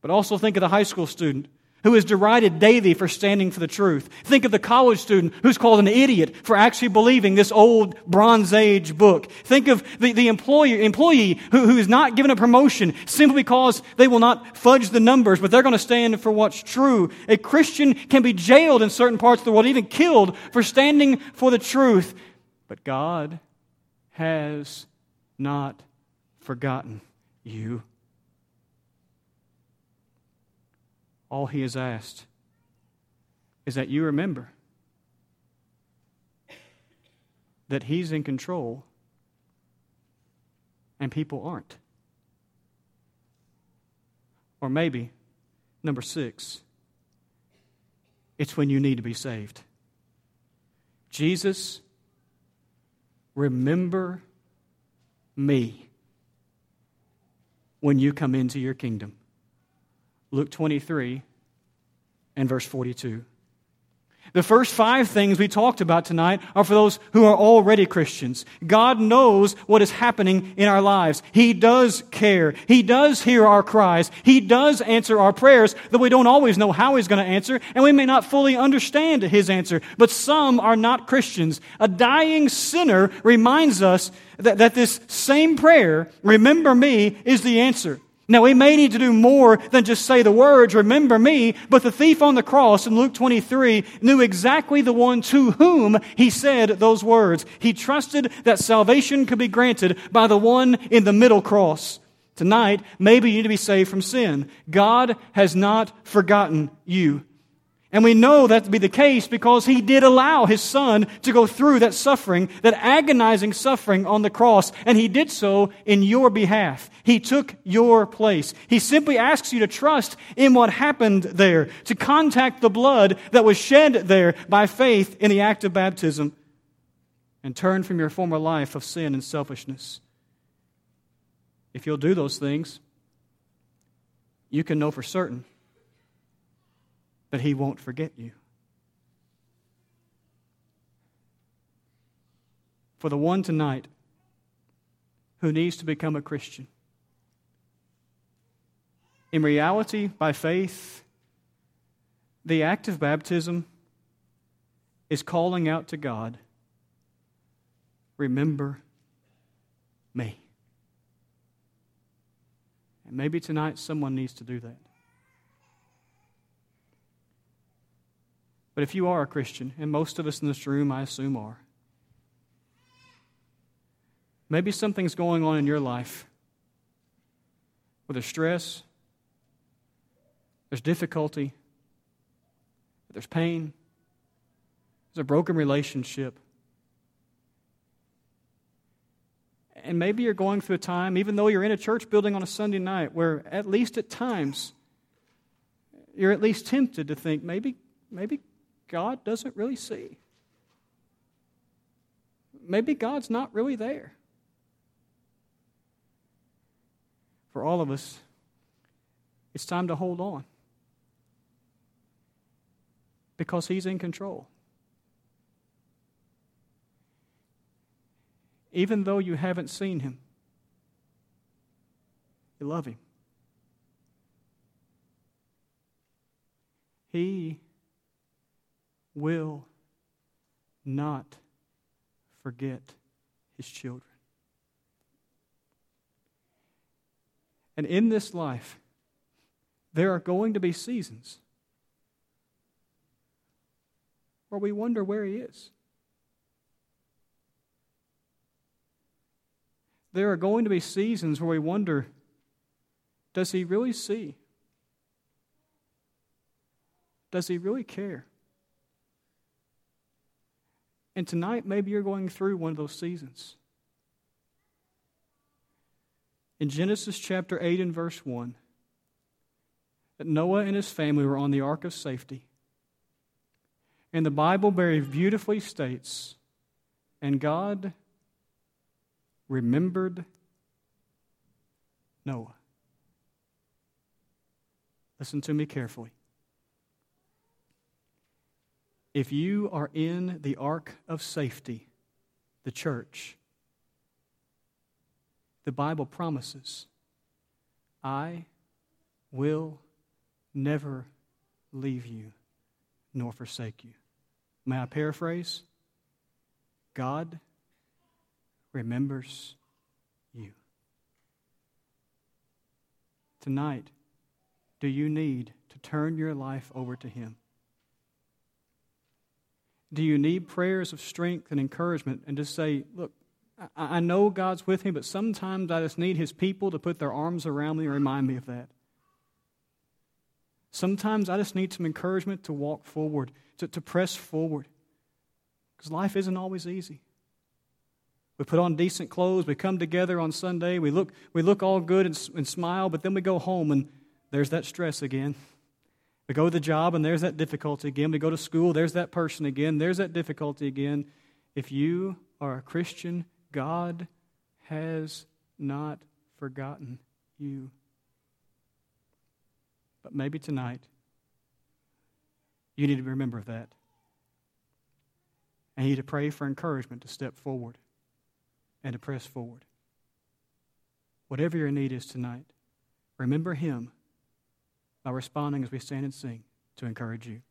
But 0.00 0.12
also 0.12 0.38
think 0.38 0.56
of 0.56 0.60
the 0.60 0.68
high 0.68 0.84
school 0.84 1.08
student 1.08 1.48
who 1.84 1.94
is 1.94 2.04
derided 2.04 2.58
daily 2.58 2.94
for 2.94 3.08
standing 3.08 3.50
for 3.50 3.60
the 3.60 3.66
truth. 3.66 4.08
Think 4.24 4.44
of 4.44 4.50
the 4.50 4.58
college 4.58 5.00
student 5.00 5.34
who's 5.42 5.58
called 5.58 5.80
an 5.80 5.88
idiot 5.88 6.36
for 6.44 6.56
actually 6.56 6.88
believing 6.88 7.34
this 7.34 7.52
old 7.52 8.02
Bronze 8.06 8.52
Age 8.52 8.96
book. 8.96 9.30
Think 9.44 9.68
of 9.68 9.82
the, 9.98 10.12
the 10.12 10.28
employee, 10.28 10.84
employee 10.84 11.40
who, 11.50 11.66
who 11.66 11.78
is 11.78 11.88
not 11.88 12.14
given 12.16 12.30
a 12.30 12.36
promotion 12.36 12.94
simply 13.06 13.42
because 13.42 13.82
they 13.96 14.08
will 14.08 14.20
not 14.20 14.56
fudge 14.56 14.90
the 14.90 15.00
numbers, 15.00 15.40
but 15.40 15.50
they're 15.50 15.62
going 15.62 15.72
to 15.72 15.78
stand 15.78 16.20
for 16.20 16.30
what's 16.30 16.62
true. 16.62 17.10
A 17.28 17.36
Christian 17.36 17.94
can 17.94 18.22
be 18.22 18.32
jailed 18.32 18.82
in 18.82 18.90
certain 18.90 19.18
parts 19.18 19.40
of 19.40 19.44
the 19.44 19.52
world, 19.52 19.66
even 19.66 19.86
killed 19.86 20.36
for 20.52 20.62
standing 20.62 21.18
for 21.34 21.50
the 21.50 21.58
truth. 21.58 22.14
But 22.68 22.84
God 22.84 23.40
has 24.12 24.86
not 25.38 25.82
forgotten 26.40 27.00
you. 27.44 27.82
All 31.32 31.46
he 31.46 31.62
has 31.62 31.76
asked 31.76 32.26
is 33.64 33.74
that 33.76 33.88
you 33.88 34.04
remember 34.04 34.50
that 37.70 37.84
he's 37.84 38.12
in 38.12 38.22
control 38.22 38.84
and 41.00 41.10
people 41.10 41.42
aren't. 41.46 41.78
Or 44.60 44.68
maybe, 44.68 45.10
number 45.82 46.02
six, 46.02 46.60
it's 48.36 48.54
when 48.54 48.68
you 48.68 48.78
need 48.78 48.98
to 48.98 49.02
be 49.02 49.14
saved. 49.14 49.62
Jesus, 51.08 51.80
remember 53.34 54.20
me 55.34 55.88
when 57.80 57.98
you 57.98 58.12
come 58.12 58.34
into 58.34 58.60
your 58.60 58.74
kingdom. 58.74 59.16
Luke 60.32 60.50
23 60.50 61.22
and 62.34 62.48
verse 62.48 62.66
42. 62.66 63.24
The 64.34 64.42
first 64.42 64.72
five 64.72 65.08
things 65.08 65.38
we 65.38 65.48
talked 65.48 65.82
about 65.82 66.06
tonight 66.06 66.40
are 66.56 66.64
for 66.64 66.72
those 66.72 66.98
who 67.12 67.26
are 67.26 67.36
already 67.36 67.84
Christians. 67.84 68.46
God 68.66 68.98
knows 68.98 69.52
what 69.66 69.82
is 69.82 69.90
happening 69.90 70.54
in 70.56 70.68
our 70.68 70.80
lives. 70.80 71.22
He 71.32 71.52
does 71.52 72.02
care. 72.10 72.54
He 72.66 72.82
does 72.82 73.22
hear 73.22 73.46
our 73.46 73.62
cries. 73.62 74.10
He 74.22 74.40
does 74.40 74.80
answer 74.80 75.20
our 75.20 75.34
prayers, 75.34 75.74
though 75.90 75.98
we 75.98 76.08
don't 76.08 76.26
always 76.26 76.56
know 76.56 76.72
how 76.72 76.96
He's 76.96 77.08
going 77.08 77.22
to 77.22 77.30
answer, 77.30 77.60
and 77.74 77.84
we 77.84 77.92
may 77.92 78.06
not 78.06 78.24
fully 78.24 78.56
understand 78.56 79.22
His 79.22 79.50
answer. 79.50 79.82
But 79.98 80.10
some 80.10 80.60
are 80.60 80.76
not 80.76 81.08
Christians. 81.08 81.60
A 81.78 81.88
dying 81.88 82.48
sinner 82.48 83.10
reminds 83.22 83.82
us 83.82 84.10
that, 84.38 84.58
that 84.58 84.74
this 84.74 84.98
same 85.08 85.56
prayer, 85.56 86.10
remember 86.22 86.74
me, 86.74 87.18
is 87.26 87.42
the 87.42 87.60
answer. 87.60 88.00
Now, 88.28 88.42
we 88.42 88.54
may 88.54 88.76
need 88.76 88.92
to 88.92 88.98
do 88.98 89.12
more 89.12 89.56
than 89.56 89.84
just 89.84 90.06
say 90.06 90.22
the 90.22 90.30
words, 90.30 90.74
remember 90.74 91.18
me, 91.18 91.54
but 91.68 91.82
the 91.82 91.90
thief 91.90 92.22
on 92.22 92.34
the 92.34 92.42
cross 92.42 92.86
in 92.86 92.94
Luke 92.94 93.14
23 93.14 93.84
knew 94.00 94.20
exactly 94.20 94.80
the 94.80 94.92
one 94.92 95.22
to 95.22 95.50
whom 95.52 95.98
he 96.16 96.30
said 96.30 96.68
those 96.70 97.02
words. 97.02 97.44
He 97.58 97.72
trusted 97.72 98.30
that 98.44 98.60
salvation 98.60 99.26
could 99.26 99.38
be 99.38 99.48
granted 99.48 99.98
by 100.12 100.28
the 100.28 100.38
one 100.38 100.76
in 100.90 101.04
the 101.04 101.12
middle 101.12 101.42
cross. 101.42 101.98
Tonight, 102.36 102.80
maybe 102.98 103.30
you 103.30 103.38
need 103.38 103.42
to 103.42 103.48
be 103.48 103.56
saved 103.56 103.90
from 103.90 104.02
sin. 104.02 104.48
God 104.70 105.16
has 105.32 105.54
not 105.54 105.92
forgotten 106.06 106.70
you. 106.84 107.24
And 107.94 108.02
we 108.02 108.14
know 108.14 108.46
that 108.46 108.64
to 108.64 108.70
be 108.70 108.78
the 108.78 108.88
case 108.88 109.28
because 109.28 109.66
he 109.66 109.82
did 109.82 110.02
allow 110.02 110.46
his 110.46 110.62
son 110.62 111.06
to 111.22 111.32
go 111.32 111.46
through 111.46 111.80
that 111.80 111.92
suffering, 111.92 112.48
that 112.62 112.72
agonizing 112.74 113.52
suffering 113.52 114.06
on 114.06 114.22
the 114.22 114.30
cross, 114.30 114.72
and 114.86 114.96
he 114.96 115.08
did 115.08 115.30
so 115.30 115.70
in 115.84 116.02
your 116.02 116.30
behalf. 116.30 116.88
He 117.02 117.20
took 117.20 117.54
your 117.64 118.06
place. 118.06 118.54
He 118.66 118.78
simply 118.78 119.18
asks 119.18 119.52
you 119.52 119.60
to 119.60 119.66
trust 119.66 120.16
in 120.36 120.54
what 120.54 120.70
happened 120.70 121.24
there, 121.24 121.68
to 121.84 121.94
contact 121.94 122.62
the 122.62 122.70
blood 122.70 123.18
that 123.32 123.44
was 123.44 123.58
shed 123.58 123.92
there 123.92 124.36
by 124.48 124.66
faith 124.66 125.18
in 125.20 125.28
the 125.28 125.42
act 125.42 125.62
of 125.64 125.74
baptism, 125.74 126.34
and 127.42 127.54
turn 127.54 127.82
from 127.82 127.98
your 127.98 128.08
former 128.08 128.38
life 128.38 128.74
of 128.74 128.84
sin 128.84 129.12
and 129.12 129.22
selfishness. 129.22 130.00
If 131.74 131.86
you'll 131.86 131.98
do 131.98 132.14
those 132.14 132.38
things, 132.38 132.80
you 134.48 134.64
can 134.64 134.78
know 134.78 134.90
for 134.90 135.02
certain 135.02 135.44
but 137.32 137.40
He 137.40 137.54
won't 137.54 137.80
forget 137.80 138.12
you. 138.16 138.30
For 142.98 143.08
the 143.08 143.16
one 143.16 143.42
tonight 143.42 143.88
who 145.40 145.50
needs 145.50 145.76
to 145.78 145.84
become 145.84 146.14
a 146.14 146.22
Christian, 146.22 146.68
in 149.32 149.42
reality, 149.42 150.08
by 150.08 150.32
faith, 150.32 151.02
the 152.44 152.62
act 152.62 152.86
of 152.86 153.00
baptism 153.00 153.64
is 155.08 155.22
calling 155.22 155.68
out 155.68 155.88
to 155.88 155.96
God, 155.96 156.38
Remember 158.18 158.78
me. 160.14 160.38
And 163.08 163.16
maybe 163.16 163.40
tonight 163.40 163.78
someone 163.78 164.14
needs 164.14 164.32
to 164.34 164.44
do 164.44 164.60
that. 164.60 164.76
But 168.74 168.82
if 168.82 168.94
you 168.94 169.08
are 169.08 169.22
a 169.22 169.26
Christian, 169.26 169.74
and 169.78 169.90
most 169.90 170.18
of 170.18 170.26
us 170.26 170.40
in 170.40 170.48
this 170.48 170.66
room, 170.66 170.90
I 170.90 171.02
assume, 171.02 171.36
are, 171.36 171.58
maybe 174.48 174.70
something's 174.70 175.14
going 175.14 175.44
on 175.44 175.58
in 175.58 175.66
your 175.66 175.80
life 175.80 176.26
where 178.06 178.14
there's 178.14 178.26
stress, 178.26 178.82
there's 180.70 180.80
difficulty, 180.80 181.52
there's 183.12 183.26
pain, 183.26 183.74
there's 185.12 185.20
a 185.20 185.24
broken 185.24 185.54
relationship. 185.54 186.38
And 189.84 189.98
maybe 189.98 190.22
you're 190.22 190.32
going 190.32 190.60
through 190.60 190.76
a 190.76 190.78
time, 190.78 191.18
even 191.18 191.36
though 191.36 191.48
you're 191.48 191.64
in 191.64 191.72
a 191.72 191.76
church 191.76 192.08
building 192.08 192.34
on 192.34 192.42
a 192.42 192.46
Sunday 192.46 192.78
night, 192.78 193.12
where 193.12 193.42
at 193.50 193.66
least 193.66 193.98
at 193.98 194.08
times 194.08 194.72
you're 196.14 196.32
at 196.32 196.40
least 196.40 196.66
tempted 196.66 197.08
to 197.08 197.14
think 197.14 197.42
maybe, 197.42 197.74
maybe 198.10 198.40
God 198.92 199.24
doesn't 199.24 199.56
really 199.56 199.74
see. 199.74 200.18
Maybe 202.68 202.94
God's 202.94 203.30
not 203.30 203.52
really 203.54 203.74
there. 203.74 204.12
For 207.54 207.64
all 207.64 207.80
of 207.80 207.90
us, 207.90 208.20
it's 209.54 209.64
time 209.64 209.88
to 209.88 209.96
hold 209.96 210.20
on 210.20 210.44
because 213.38 213.66
He's 213.66 213.86
in 213.86 213.98
control. 213.98 214.46
Even 218.72 219.04
though 219.04 219.18
you 219.18 219.34
haven't 219.34 219.68
seen 219.68 220.00
Him, 220.00 220.18
you 222.60 222.66
love 222.66 222.84
Him. 222.84 222.98
He 227.10 227.58
will 229.14 229.66
not 230.84 231.36
forget 232.42 232.94
his 233.56 233.68
children. 233.68 234.02
And 237.76 237.86
in 237.86 238.08
this 238.08 238.34
life, 238.34 238.78
there 239.94 240.12
are 240.12 240.18
going 240.18 240.54
to 240.54 240.60
be 240.60 240.72
seasons 240.72 241.38
where 244.48 244.58
we 244.58 244.72
wonder 244.72 245.02
where 245.02 245.24
he 245.24 245.36
is. 245.36 245.70
There 250.12 250.30
are 250.30 250.36
going 250.36 250.64
to 250.64 250.70
be 250.70 250.80
seasons 250.80 251.40
where 251.40 251.48
we 251.48 251.58
wonder 251.58 252.06
does 253.34 253.52
he 253.52 253.64
really 253.64 253.94
see? 253.94 254.36
Does 257.30 257.48
he 257.48 257.56
really 257.56 257.82
care? 257.82 258.26
And 261.14 261.28
tonight, 261.28 261.66
maybe 261.66 261.90
you're 261.90 262.02
going 262.02 262.28
through 262.28 262.56
one 262.56 262.70
of 262.70 262.76
those 262.76 262.98
seasons. 262.98 263.56
In 266.58 266.68
Genesis 266.68 267.18
chapter 267.18 267.58
8 267.60 267.80
and 267.80 267.92
verse 267.92 268.24
1, 268.24 268.54
that 270.18 270.26
Noah 270.26 270.60
and 270.60 270.76
his 270.76 270.90
family 270.90 271.26
were 271.26 271.36
on 271.36 271.50
the 271.50 271.60
ark 271.60 271.84
of 271.84 271.92
safety. 271.92 272.46
And 274.12 274.24
the 274.24 274.30
Bible 274.30 274.70
very 274.70 275.00
beautifully 275.00 275.58
states, 275.58 276.36
and 277.20 277.40
God 277.40 277.92
remembered 279.48 280.24
Noah. 282.24 282.54
Listen 285.18 285.40
to 285.42 285.54
me 285.54 285.66
carefully. 285.66 286.10
If 289.14 289.30
you 289.30 289.68
are 289.70 289.90
in 289.92 290.38
the 290.40 290.56
ark 290.56 290.94
of 291.06 291.22
safety, 291.22 291.88
the 292.64 292.72
church, 292.72 293.36
the 295.64 295.72
Bible 295.72 296.06
promises, 296.06 296.86
I 298.02 298.46
will 299.30 299.80
never 300.54 301.06
leave 301.72 302.06
you 302.06 302.32
nor 303.12 303.32
forsake 303.32 303.84
you. 303.84 303.92
May 304.64 304.78
I 304.78 304.86
paraphrase? 304.86 305.62
God 306.94 307.38
remembers 308.72 309.54
you. 310.32 310.52
Tonight, 313.40 313.88
do 314.80 314.88
you 314.88 315.08
need 315.08 315.52
to 315.70 315.78
turn 315.80 316.16
your 316.16 316.34
life 316.34 316.70
over 316.74 316.96
to 316.96 317.08
Him? 317.08 317.36
Do 319.92 320.02
you 320.02 320.18
need 320.18 320.48
prayers 320.48 320.92
of 320.92 321.00
strength 321.00 321.50
and 321.50 321.60
encouragement 321.60 322.22
and 322.26 322.36
just 322.36 322.54
say, 322.54 322.84
look, 322.94 323.12
I, 323.76 324.00
know 324.00 324.30
God's 324.30 324.66
with 324.66 324.84
me, 324.84 324.90
but 324.90 325.04
sometimes 325.04 325.70
I 325.70 325.80
just 325.80 325.98
need 325.98 326.16
His 326.16 326.32
people 326.32 326.70
to 326.70 326.78
put 326.78 326.98
their 326.98 327.12
arms 327.12 327.46
around 327.46 327.76
me 327.76 327.84
and 327.84 327.92
remind 327.92 328.26
me 328.26 328.36
of 328.36 328.46
that. 328.46 328.68
Sometimes 330.70 331.28
I 331.28 331.36
just 331.36 331.54
need 331.54 331.72
some 331.72 331.86
encouragement 331.86 332.44
to 332.44 332.52
walk 332.52 332.84
forward, 332.86 333.30
to, 333.58 333.68
to 333.68 333.80
press 333.80 334.16
forward. 334.16 334.66
Because 335.76 335.92
life 335.92 336.16
isn't 336.16 336.36
always 336.36 336.66
easy. 336.66 337.02
We 338.38 338.46
put 338.46 338.58
on 338.58 338.74
decent 338.74 339.10
clothes, 339.10 339.46
we 339.46 339.54
come 339.54 339.78
together 339.78 340.18
on 340.18 340.32
Sunday, 340.32 340.78
we 340.78 340.90
look, 340.90 341.12
we 341.32 341.42
look 341.42 341.62
all 341.62 341.80
good 341.80 342.06
and, 342.06 342.30
and 342.34 342.48
smile, 342.48 342.88
but 342.88 343.02
then 343.02 343.14
we 343.14 343.20
go 343.20 343.38
home 343.38 343.70
and 343.70 343.88
there's 344.30 344.50
that 344.50 344.64
stress 344.64 345.02
again. 345.02 345.34
We 346.28 346.34
go 346.34 346.44
to 346.44 346.50
the 346.50 346.60
job 346.60 346.94
and 346.94 347.04
there's 347.04 347.22
that 347.22 347.36
difficulty 347.36 347.88
again. 347.88 348.10
We 348.10 348.18
go 348.18 348.30
to 348.30 348.36
school, 348.36 348.72
there's 348.72 348.92
that 348.92 349.10
person 349.10 349.46
again, 349.46 349.78
there's 349.78 349.98
that 349.98 350.12
difficulty 350.12 350.66
again. 350.66 351.06
If 351.54 351.72
you 351.72 352.16
are 352.40 352.56
a 352.56 352.62
Christian, 352.62 353.24
God 353.50 354.06
has 354.64 355.26
not 355.58 355.98
forgotten 356.38 356.98
you. 357.38 357.70
But 360.02 360.14
maybe 360.14 360.38
tonight, 360.38 360.82
you 362.76 362.86
need 362.86 362.96
to 362.96 363.02
remember 363.02 363.42
that. 363.42 363.68
And 365.76 365.86
you 365.86 365.92
need 365.92 365.96
to 365.96 366.02
pray 366.02 366.30
for 366.30 366.46
encouragement 366.46 367.02
to 367.02 367.08
step 367.08 367.38
forward 367.38 367.78
and 368.82 368.92
to 368.92 368.98
press 368.98 369.26
forward. 369.26 369.64
Whatever 371.28 371.56
your 371.56 371.70
need 371.70 371.92
is 371.92 372.06
tonight, 372.06 372.46
remember 373.18 373.54
Him 373.54 373.92
by 375.04 375.10
responding 375.10 375.64
as 375.64 375.70
we 375.70 375.78
stand 375.78 376.04
and 376.04 376.14
sing 376.14 376.44
to 376.76 376.86
encourage 376.86 377.26
you. 377.26 377.42